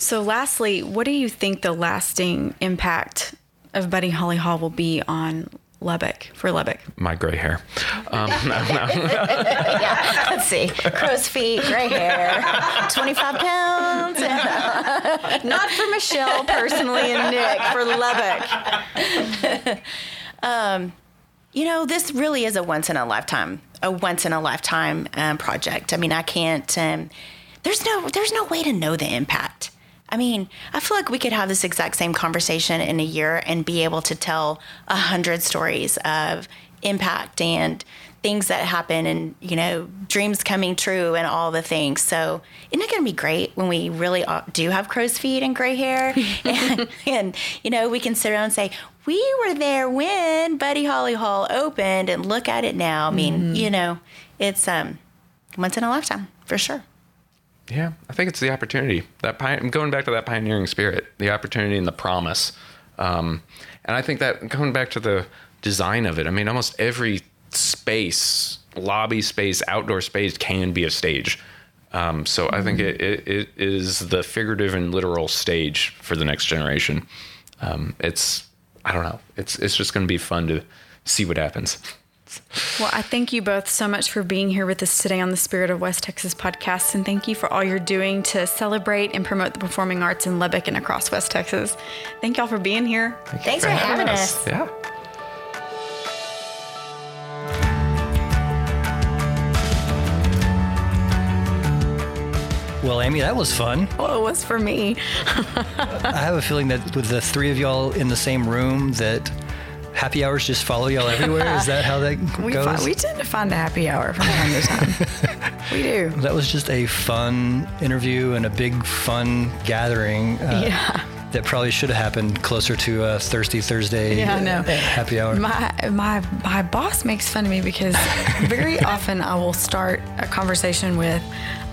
So, 0.03 0.21
lastly, 0.21 0.83
what 0.83 1.05
do 1.05 1.13
you 1.13 1.29
think 1.29 1.63
the 1.63 1.71
lasting 1.71 2.57
impact 2.61 3.37
of 3.73 3.89
Buddy 3.89 4.11
Holly 4.11 4.37
Hall 4.37 4.59
will 4.59 4.69
be 4.69 5.01
on 5.07 5.49
Lubbock 5.81 6.25
for 6.35 6.51
Lubbock? 6.51 6.81
My 6.99 7.15
gray 7.15 7.37
hair. 7.37 7.61
Um, 8.09 8.29
no, 8.49 8.65
no. 8.65 8.89
Let's 10.29 10.49
see. 10.49 10.67
Crow's 10.71 11.29
feet, 11.29 11.63
gray 11.63 11.89
hair, 11.89 12.45
25 12.91 13.37
pounds. 13.37 14.19
Not 15.45 15.71
for 15.71 15.89
Michelle 15.93 16.47
personally 16.47 17.13
and 17.13 17.31
Nick, 17.31 17.63
for 17.71 17.85
Lubbock. 17.85 19.79
you 21.53 21.65
know, 21.65 21.87
this 21.87 22.11
really 22.11 22.45
is 22.45 22.57
a 22.57 22.63
once 22.65 22.91
in 22.91 22.97
a 22.97 23.07
lifetime, 23.07 23.63
a 23.85 23.93
once 23.93 24.27
in 24.27 24.33
a 24.33 24.41
lifetime 24.41 25.07
um, 25.15 25.39
project. 25.39 25.93
I 25.93 25.97
mean, 25.97 26.11
I 26.11 26.23
can't. 26.23 26.77
Um, 26.77 27.09
there's 27.63 27.87
no, 27.87 28.09
there's 28.09 28.33
no 28.33 28.47
way 28.47 28.65
to 28.65 28.73
know 28.73 28.97
the 28.97 29.15
impact. 29.15 29.71
I 30.13 30.19
mean, 30.19 30.51
I 30.75 30.81
feel 30.81 30.97
like 30.97 31.09
we 31.09 31.19
could 31.19 31.33
have 31.33 31.49
this 31.49 31.65
exact 31.65 31.97
same 31.97 32.13
conversation 32.13 32.83
in 32.83 33.01
a 33.01 33.05
year 33.05 33.43
and 33.47 33.65
be 33.65 33.83
able 33.83 34.03
to 34.03 34.15
tell 34.15 34.61
a 34.87 34.95
hundred 34.95 35.43
stories 35.43 35.97
of 36.05 36.47
impact 36.83 37.41
and 37.41 37.83
things 38.23 38.49
that 38.49 38.65
happen 38.65 39.05
and 39.05 39.35
you 39.41 39.57
know 39.57 39.89
dreams 40.07 40.45
coming 40.45 40.77
true 40.77 41.15
and 41.15 41.27
all 41.27 41.51
the 41.51 41.63
things. 41.63 42.03
So 42.03 42.43
isn't 42.71 42.83
it 42.83 42.91
going 42.91 43.03
to 43.03 43.11
be 43.11 43.17
great 43.17 43.53
when 43.55 43.69
we 43.69 43.89
really 43.89 44.25
do 44.53 44.69
have 44.69 44.89
crow's 44.89 45.17
feet 45.19 45.43
and 45.43 45.57
gray 45.57 45.77
hair? 45.77 46.15
And, 46.45 46.89
and 47.07 47.37
you 47.65 47.71
know 47.71 47.89
we 47.89 47.99
can 47.99 48.15
sit 48.15 48.31
around 48.33 48.45
and 48.45 48.53
say 48.53 48.71
we 49.07 49.35
were 49.41 49.55
there 49.55 49.89
when 49.89 50.59
buddy 50.59 50.85
holly 50.85 51.15
hall 51.15 51.47
opened 51.51 52.11
and 52.11 52.27
look 52.27 52.49
at 52.49 52.65
it 52.65 52.77
now. 52.77 53.09
I 53.09 53.11
mean 53.11 53.57
you 53.57 53.71
know 53.71 53.99
it's 54.39 54.69
um 54.69 54.99
once 55.57 55.77
in 55.77 55.85
a 55.85 55.89
lifetime 55.89 56.29
for 56.45 56.59
sure 56.59 56.85
Yeah, 57.73 57.93
I 58.11 58.13
think 58.13 58.29
it's 58.29 58.41
the 58.41 58.51
opportunity. 58.51 59.05
That 59.23 59.41
I'm 59.41 59.71
going 59.71 59.91
back 59.91 60.05
to 60.05 60.11
that 60.11 60.27
pioneering 60.27 60.67
spirit, 60.67 61.07
the 61.17 61.31
opportunity 61.31 61.79
and 61.79 61.87
the 61.87 61.93
promise. 61.93 62.53
Um, 62.99 63.43
and 63.87 63.97
I 63.97 64.03
think 64.03 64.21
that 64.21 64.47
going 64.49 64.75
back 64.75 64.91
to 64.91 65.01
the 65.01 65.27
design 65.63 66.05
of 66.05 66.19
it, 66.19 66.27
I 66.27 66.31
mean, 66.31 66.49
almost 66.49 66.79
every 66.79 67.23
space, 67.51 68.59
lobby 68.77 69.23
space, 69.23 69.63
outdoor 69.69 70.03
space 70.03 70.37
can 70.37 70.73
be 70.73 70.85
a 70.85 70.91
stage. 70.91 71.39
Um, 71.95 72.27
so 72.27 72.51
I 72.53 72.63
think 72.63 72.79
it, 72.79 73.01
it, 73.01 73.29
it 73.29 73.49
is 73.57 74.01
the 74.01 74.23
figurative 74.23 74.75
and 74.75 74.95
literal 74.95 75.29
stage 75.29 75.91
for 76.01 76.15
the 76.15 76.27
next 76.27 76.47
generation. 76.47 77.07
Um, 77.63 77.97
it's, 78.01 78.47
I 78.85 78.93
don't 78.93 79.05
know, 79.05 79.21
it's, 79.37 79.59
it's 79.59 79.77
just 79.77 79.95
going 79.95 80.07
to 80.07 80.09
be 80.09 80.19
fun 80.19 80.47
to 80.49 80.63
see 81.07 81.25
what 81.25 81.39
happens. 81.39 81.79
Well, 82.79 82.91
I 82.93 83.03
thank 83.03 83.33
you 83.33 83.43
both 83.43 83.69
so 83.69 83.89
much 83.89 84.11
for 84.11 84.23
being 84.23 84.51
here 84.51 84.67
with 84.67 84.83
us 84.83 84.99
today 84.99 85.21
on 85.21 85.31
the 85.31 85.37
Spirit 85.37 85.71
of 85.71 85.81
West 85.81 86.05
Texas 86.05 86.35
podcast. 86.35 86.95
And 86.95 87.05
thank 87.05 87.29
you 87.29 87.35
for 87.35 87.53
all 87.53 87.63
you're 87.63 87.79
doing 87.79 88.23
to 88.25 88.47
celebrate 88.47 89.15
and 89.15 89.25
promote 89.25 89.55
the 89.55 89.61
performing 89.61 90.03
arts 90.03 90.27
in 90.27 90.39
Lubbock 90.39 90.69
and 90.69 90.77
across 90.77 91.11
West 91.11 91.31
Texas. 91.31 91.77
Thank 92.21 92.37
y'all 92.37 92.47
for 92.47 92.59
being 92.59 92.87
here. 92.87 93.17
thanks 93.45 93.65
for 93.65 93.71
having 93.71 94.09
us 94.09 94.47
Yeah. 94.47 94.69
Well, 102.83 103.01
Amy, 103.01 103.21
that 103.21 103.37
was 103.37 103.55
fun. 103.55 103.87
Well, 103.97 104.19
it 104.19 104.23
was 104.23 104.45
for 104.45 104.59
me. 104.59 104.97
I 105.27 106.17
have 106.17 106.35
a 106.35 106.43
feeling 106.43 106.67
that 106.69 106.97
with 106.97 107.07
the 107.07 107.21
three 107.21 107.53
of 107.53 107.57
y'all 107.57 107.93
in 107.93 108.09
the 108.09 108.17
same 108.17 108.49
room, 108.49 108.91
that 108.95 109.31
happy 110.03 110.25
hours 110.25 110.45
just 110.45 110.65
follow 110.65 110.89
y'all 110.89 111.09
everywhere. 111.09 111.47
Is 111.57 111.67
that 111.67 111.85
how 111.85 112.01
that 112.01 112.19
We, 112.45 112.53
goes? 112.53 112.65
fi- 112.67 112.85
we 112.85 112.93
tend 112.95 113.19
to 113.21 113.25
find 113.25 113.53
a 113.53 113.55
happy 113.55 113.89
hour 113.89 114.13
from 114.13 114.27
time 114.27 114.51
to 114.53 114.61
time. 114.67 115.55
we 115.73 115.83
do. 115.83 116.09
that 116.23 116.35
was 116.35 116.51
just 116.51 116.69
a 116.71 116.87
fun 116.87 117.69
interview 117.81 118.33
and 118.33 118.45
a 118.45 118.51
big 118.51 118.85
fun 118.85 119.49
gathering. 119.65 120.39
Uh, 120.41 120.63
Yeah. 120.67 121.05
That 121.33 121.45
probably 121.45 121.71
should 121.71 121.89
have 121.89 121.97
happened 121.97 122.43
closer 122.43 122.77
to 122.77 123.05
a 123.05 123.19
Thirsty 123.19 123.63
Thursday 123.63 124.19
Yeah, 124.19 124.37
I 124.37 124.41
know. 124.41 124.63
happy 124.65 125.19
hour. 125.19 125.35
My 125.37 125.73
my 125.91 126.21
my 126.45 126.61
boss 126.61 127.07
makes 127.07 127.27
fun 127.27 127.45
of 127.47 127.51
me 127.51 127.63
because 127.63 127.97
very 128.49 128.79
often 128.81 129.23
I 129.23 129.35
will 129.37 129.55
start 129.55 130.03
a 130.19 130.27
conversation 130.27 130.99
with, 130.99 131.23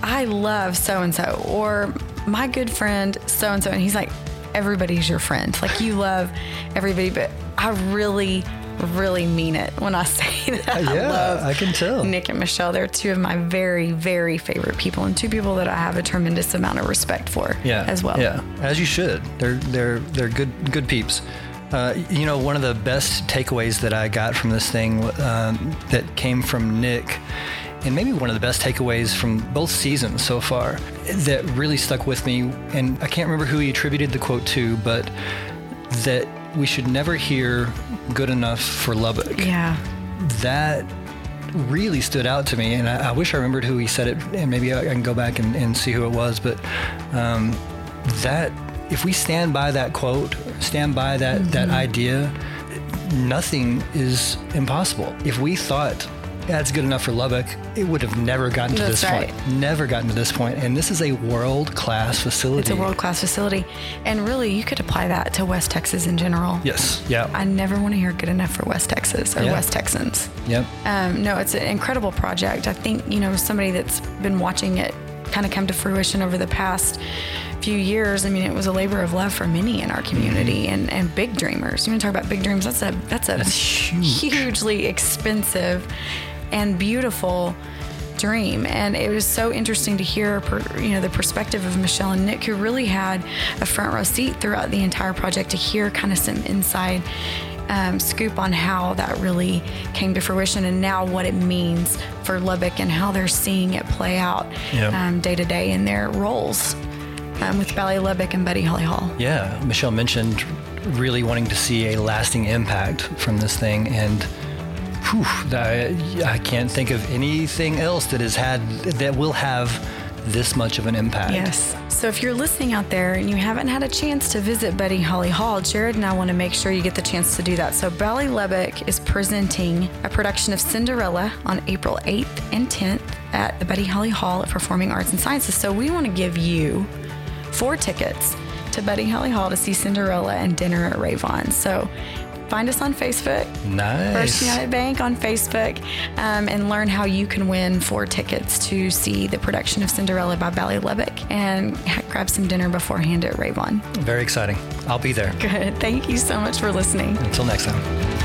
"I 0.02 0.24
love 0.24 0.78
so 0.78 1.02
and 1.04 1.14
so," 1.14 1.44
or 1.46 1.94
"My 2.26 2.48
good 2.48 2.70
friend 2.72 3.18
so 3.26 3.52
and 3.52 3.62
so," 3.62 3.70
and 3.70 3.82
he's 3.82 3.96
like, 3.96 4.10
"Everybody's 4.60 5.08
your 5.10 5.20
friend. 5.20 5.58
Like 5.62 5.80
you 5.80 5.94
love 5.96 6.30
everybody," 6.76 7.10
but 7.10 7.32
I 7.58 7.70
really, 7.92 8.44
really 8.94 9.26
mean 9.26 9.56
it 9.56 9.72
when 9.80 9.96
I 9.96 10.04
say 10.20 10.58
that. 10.58 10.70
I 10.88 10.94
yeah, 10.94 11.10
love 11.10 11.44
I 11.44 11.54
can 11.54 11.72
tell. 11.74 12.04
Nick 12.04 12.28
and 12.30 12.38
Michelle. 12.40 12.72
They're 12.74 12.88
two 12.88 13.12
of 13.12 13.18
my 13.18 13.38
very, 13.38 13.92
very 13.94 14.38
favorite 14.38 14.78
people, 14.78 15.06
and 15.06 15.16
two 15.16 15.30
people 15.30 15.56
that 15.56 15.68
I 15.70 15.76
have 15.76 15.96
a 15.98 16.04
tremendous 16.04 16.54
amount 16.54 16.80
of 16.80 16.90
respect 16.90 17.30
for. 17.30 17.56
yeah, 17.64 17.86
as 17.88 18.04
well. 18.04 18.20
Yeah, 18.20 18.42
as 18.62 18.78
you 18.80 18.86
should. 18.86 19.24
They're 19.40 19.56
they're 19.56 20.00
they're 20.00 20.30
good 20.30 20.72
good 20.72 20.88
peeps. 20.88 21.22
Uh, 21.72 21.94
you 22.10 22.26
know, 22.26 22.38
one 22.38 22.56
of 22.56 22.64
the 22.64 22.74
best 22.74 23.28
takeaways 23.28 23.80
that 23.82 23.94
I 23.94 24.08
got 24.08 24.36
from 24.36 24.50
this 24.50 24.72
thing 24.72 25.04
um, 25.22 25.76
that 25.92 26.04
came 26.16 26.42
from 26.42 26.82
Nick, 26.82 27.20
and 27.86 27.96
maybe 27.96 28.12
one 28.14 28.30
of 28.30 28.34
the 28.34 28.40
best 28.40 28.62
takeaways 28.62 29.16
from 29.16 29.40
both 29.54 29.70
seasons 29.70 30.24
so 30.24 30.42
far, 30.42 30.74
that 31.06 31.44
really 31.56 31.78
stuck 31.78 32.08
with 32.08 32.26
me. 32.26 32.42
And 32.74 33.02
I 33.02 33.08
can't 33.08 33.28
remember 33.28 33.46
who 33.46 33.60
he 33.60 33.70
attributed 33.70 34.12
the 34.12 34.20
quote 34.20 34.46
to, 34.48 34.76
but 34.78 35.10
that 36.04 36.28
we 36.58 36.66
should 36.66 36.88
never 36.88 37.16
hear 37.16 37.72
"good 38.14 38.30
enough 38.30 38.62
for 38.62 38.96
Lubbock." 38.96 39.38
Yeah. 39.46 39.78
that 40.42 40.86
really 41.68 42.02
stood 42.02 42.28
out 42.28 42.46
to 42.48 42.58
me, 42.58 42.76
and 42.76 42.88
I, 42.88 43.10
I 43.10 43.12
wish 43.12 43.34
I 43.34 43.38
remembered 43.38 43.64
who 43.64 43.78
he 43.78 43.88
said 43.88 44.08
it, 44.08 44.18
and 44.34 44.52
maybe 44.52 44.74
I, 44.74 44.82
I 44.82 44.86
can 44.94 45.02
go 45.02 45.14
back 45.14 45.40
and, 45.40 45.56
and 45.56 45.76
see 45.76 45.92
who 45.92 46.06
it 46.06 46.12
was. 46.12 46.40
But 46.40 46.60
um, 47.14 47.56
that 48.22 48.52
if 48.92 49.06
we 49.06 49.14
stand 49.14 49.54
by 49.54 49.72
that 49.72 49.94
quote, 49.94 50.36
stand 50.60 50.94
by 50.96 51.18
that 51.18 51.52
that 51.52 51.70
idea, 51.70 52.32
nothing 53.14 53.82
is 53.94 54.38
impossible. 54.54 55.16
If 55.26 55.40
we 55.40 55.56
thought 55.56 56.08
that's 56.50 56.72
good 56.72 56.84
enough 56.84 57.04
for 57.04 57.12
Lubbock, 57.12 57.46
it 57.76 57.84
would 57.86 58.02
have 58.02 58.18
never 58.18 58.50
gotten 58.50 58.76
to 58.76 58.82
That's 58.82 59.02
this 59.02 59.10
right. 59.10 59.30
point. 59.30 59.48
Never 59.60 59.88
gotten 59.88 60.10
to 60.10 60.16
this 60.16 60.32
point. 60.32 60.58
And 60.58 60.76
this 60.76 60.92
is 60.92 61.02
a 61.02 61.12
world 61.14 61.76
class 61.76 62.20
facility. 62.20 62.62
It's 62.62 62.70
a 62.70 62.76
world 62.76 62.98
class 62.98 63.20
facility. 63.22 63.66
And 64.06 64.28
really, 64.28 64.52
you 64.54 64.64
could 64.64 64.80
apply 64.80 65.08
that 65.08 65.34
to 65.36 65.46
West 65.46 65.72
Texas 65.72 66.08
in 66.08 66.18
general. 66.18 66.60
Yes. 66.64 67.04
Yeah. 67.08 67.30
I 67.34 67.44
never 67.44 67.80
want 67.80 67.94
to 67.94 68.00
hear 68.00 68.12
good 68.14 68.30
enough 68.30 68.52
for 68.56 68.64
West 68.68 68.90
Texas 68.90 69.36
or 69.38 69.44
Yeah. 69.44 69.52
West 69.54 69.72
Texans. 69.72 70.30
yep. 70.48 70.66
Um, 70.86 71.22
no, 71.24 71.38
it's 71.38 71.54
an 71.56 71.64
incredible 71.64 72.12
project. 72.12 72.68
I 72.68 72.74
think, 72.74 73.04
you 73.12 73.20
know, 73.20 73.36
somebody 73.36 73.72
that's 73.72 74.00
been 74.22 74.40
watching 74.40 74.78
it 74.78 74.94
kind 75.26 75.46
of 75.46 75.52
come 75.52 75.68
to 75.68 75.74
fruition 75.74 76.22
over 76.24 76.38
the 76.40 76.48
past 76.48 77.00
few 77.62 77.78
years. 77.78 78.26
I 78.26 78.30
mean, 78.30 78.44
it 78.44 78.54
was 78.54 78.66
a 78.68 78.72
labor 78.72 79.02
of 79.04 79.14
love 79.14 79.34
for 79.34 79.46
many 79.46 79.82
in 79.82 79.92
our 79.92 80.02
community 80.02 80.68
and, 80.68 80.90
and 80.92 81.14
big 81.14 81.36
dreamers. 81.38 81.86
You 81.86 81.92
want 81.94 82.02
to 82.02 82.08
talk 82.08 82.16
about 82.16 82.28
big 82.30 82.42
dreams? 82.42 82.66
That's 82.66 82.82
a 82.82 82.92
that's 83.10 83.30
a 83.30 83.34
That's 83.38 83.54
huge. 83.54 84.20
hugely 84.34 84.86
expensive 84.88 85.86
and 86.52 86.78
beautiful 86.78 87.56
dream 88.18 88.66
and 88.66 88.98
it 88.98 89.10
was 89.10 89.26
so 89.26 89.52
interesting 89.52 89.98
to 89.98 90.04
hear 90.04 90.42
per, 90.42 90.60
you 90.80 90.90
know 90.90 91.00
the 91.00 91.10
perspective 91.10 91.66
of 91.66 91.78
Michelle 91.78 92.12
and 92.12 92.26
Nick 92.26 92.44
who 92.44 92.56
really 92.56 92.86
had 92.86 93.24
a 93.62 93.66
front 93.66 93.94
row 93.94 94.04
seat 94.04 94.36
throughout 94.42 94.72
the 94.72 94.84
entire 94.84 95.14
project 95.14 95.50
to 95.52 95.58
hear 95.58 95.90
kind 95.90 96.12
of 96.12 96.20
some 96.20 96.38
inside 96.44 97.02
um, 97.70 98.00
scoop 98.00 98.38
on 98.38 98.52
how 98.52 98.94
that 98.96 99.18
really 99.20 99.62
came 99.94 100.14
to 100.16 100.20
fruition 100.20 100.66
and 100.66 100.82
now 100.82 101.06
what 101.06 101.26
it 101.26 101.34
means 101.34 101.98
for 102.24 102.40
Lubbock 102.40 102.80
and 102.80 102.92
how 102.92 103.12
they're 103.12 103.28
seeing 103.28 103.76
it 103.76 103.86
play 103.86 104.18
out 104.18 104.48
um, 104.94 105.22
day 105.22 105.36
to 105.36 105.46
day 105.46 105.72
in 105.72 105.86
their 105.86 106.10
roles 106.10 106.76
um, 107.42 107.58
with 107.58 107.74
Ballet 107.76 108.00
Lubbock 108.00 108.34
and 108.34 108.44
Buddy 108.44 108.62
Holly 108.62 108.84
Hall. 108.84 109.10
Yeah, 109.18 109.62
Michelle 109.66 109.92
mentioned 109.92 110.44
really 110.98 111.24
wanting 111.24 111.46
to 111.46 111.56
see 111.56 111.94
a 111.94 112.02
lasting 112.02 112.46
impact 112.46 113.02
from 113.02 113.38
this 113.38 113.58
thing, 113.58 113.88
and 113.90 114.26
whew, 115.12 115.24
I, 115.58 115.96
I 116.26 116.38
can't 116.40 116.70
think 116.70 116.92
of 116.92 117.10
anything 117.12 117.80
else 117.80 118.06
that 118.08 118.22
has 118.22 118.36
had 118.36 118.68
that 119.00 119.16
will 119.16 119.34
have 119.34 119.70
this 120.26 120.56
much 120.56 120.80
of 120.80 120.86
an 120.86 120.96
impact. 120.96 121.34
Yes. 121.34 121.76
So 121.88 122.08
if 122.08 122.22
you're 122.22 122.34
listening 122.34 122.74
out 122.74 122.90
there 122.90 123.14
and 123.14 123.30
you 123.30 123.36
haven't 123.36 123.68
had 123.68 123.84
a 123.84 123.88
chance 123.88 124.32
to 124.32 124.40
visit 124.40 124.78
Buddy 124.78 125.02
Holly 125.02 125.30
Hall, 125.30 125.60
Jared 125.62 125.96
and 125.96 126.06
I 126.06 126.14
want 126.14 126.30
to 126.30 126.34
make 126.34 126.54
sure 126.54 126.72
you 126.72 126.82
get 126.82 126.96
the 126.96 127.02
chance 127.02 127.36
to 127.38 127.44
do 127.44 127.56
that. 127.56 127.74
So 127.74 127.90
Ballet 127.90 128.28
Lubbock 128.28 128.88
is 128.88 129.00
presenting 129.00 129.90
a 130.04 130.10
production 130.10 130.54
of 130.54 130.62
Cinderella 130.62 131.34
on 131.46 131.62
April 131.68 131.98
8th 132.04 132.54
and 132.54 132.70
10th 132.70 133.02
at 133.34 133.60
the 133.60 133.66
Buddy 133.66 133.86
Holly 133.86 134.10
Hall 134.10 134.44
at 134.44 134.50
Performing 134.50 134.92
Arts 134.92 135.12
and 135.12 135.20
Sciences. 135.20 135.56
So 135.56 135.74
we 135.74 135.90
want 135.90 136.06
to 136.06 136.12
give 136.12 136.38
you 136.38 136.86
four 137.52 137.76
tickets 137.76 138.36
to 138.72 138.82
Buddy 138.82 139.06
Holly 139.10 139.32
Hall 139.32 139.50
to 139.50 139.58
see 139.58 139.74
Cinderella 139.74 140.36
and 140.36 140.56
dinner 140.56 140.86
at 140.86 140.94
Ravon. 140.94 141.52
So 141.52 141.90
find 142.50 142.68
us 142.70 142.82
on 142.82 142.94
Facebook. 142.94 143.46
Nice. 143.66 144.14
First 144.14 144.42
United 144.42 144.70
Bank 144.70 145.02
on 145.02 145.16
Facebook 145.16 145.80
um, 146.18 146.50
and 146.50 146.70
learn 146.70 146.88
how 146.88 147.06
you 147.06 147.28
can 147.28 147.48
win 147.48 147.80
four 147.80 148.06
tickets 148.06 148.68
to 148.70 148.90
see 148.90 149.28
the 149.28 149.40
production 149.40 149.84
of 149.84 149.90
Cinderella 149.90 150.38
by 150.38 150.50
Ballet 150.50 150.80
Lubbock 150.80 151.14
and 151.32 151.78
grab 152.10 152.30
some 152.30 152.48
dinner 152.48 152.70
beforehand 152.70 153.26
at 153.26 153.36
Ravon. 153.36 153.82
Very 153.98 154.22
exciting. 154.22 154.58
I'll 154.88 155.00
be 155.00 155.14
there. 155.14 155.34
Good. 155.40 155.78
Thank 155.80 156.10
you 156.10 156.18
so 156.18 156.40
much 156.40 156.60
for 156.60 156.72
listening. 156.72 157.18
Until 157.18 157.46
next 157.46 157.66
time. 157.66 158.19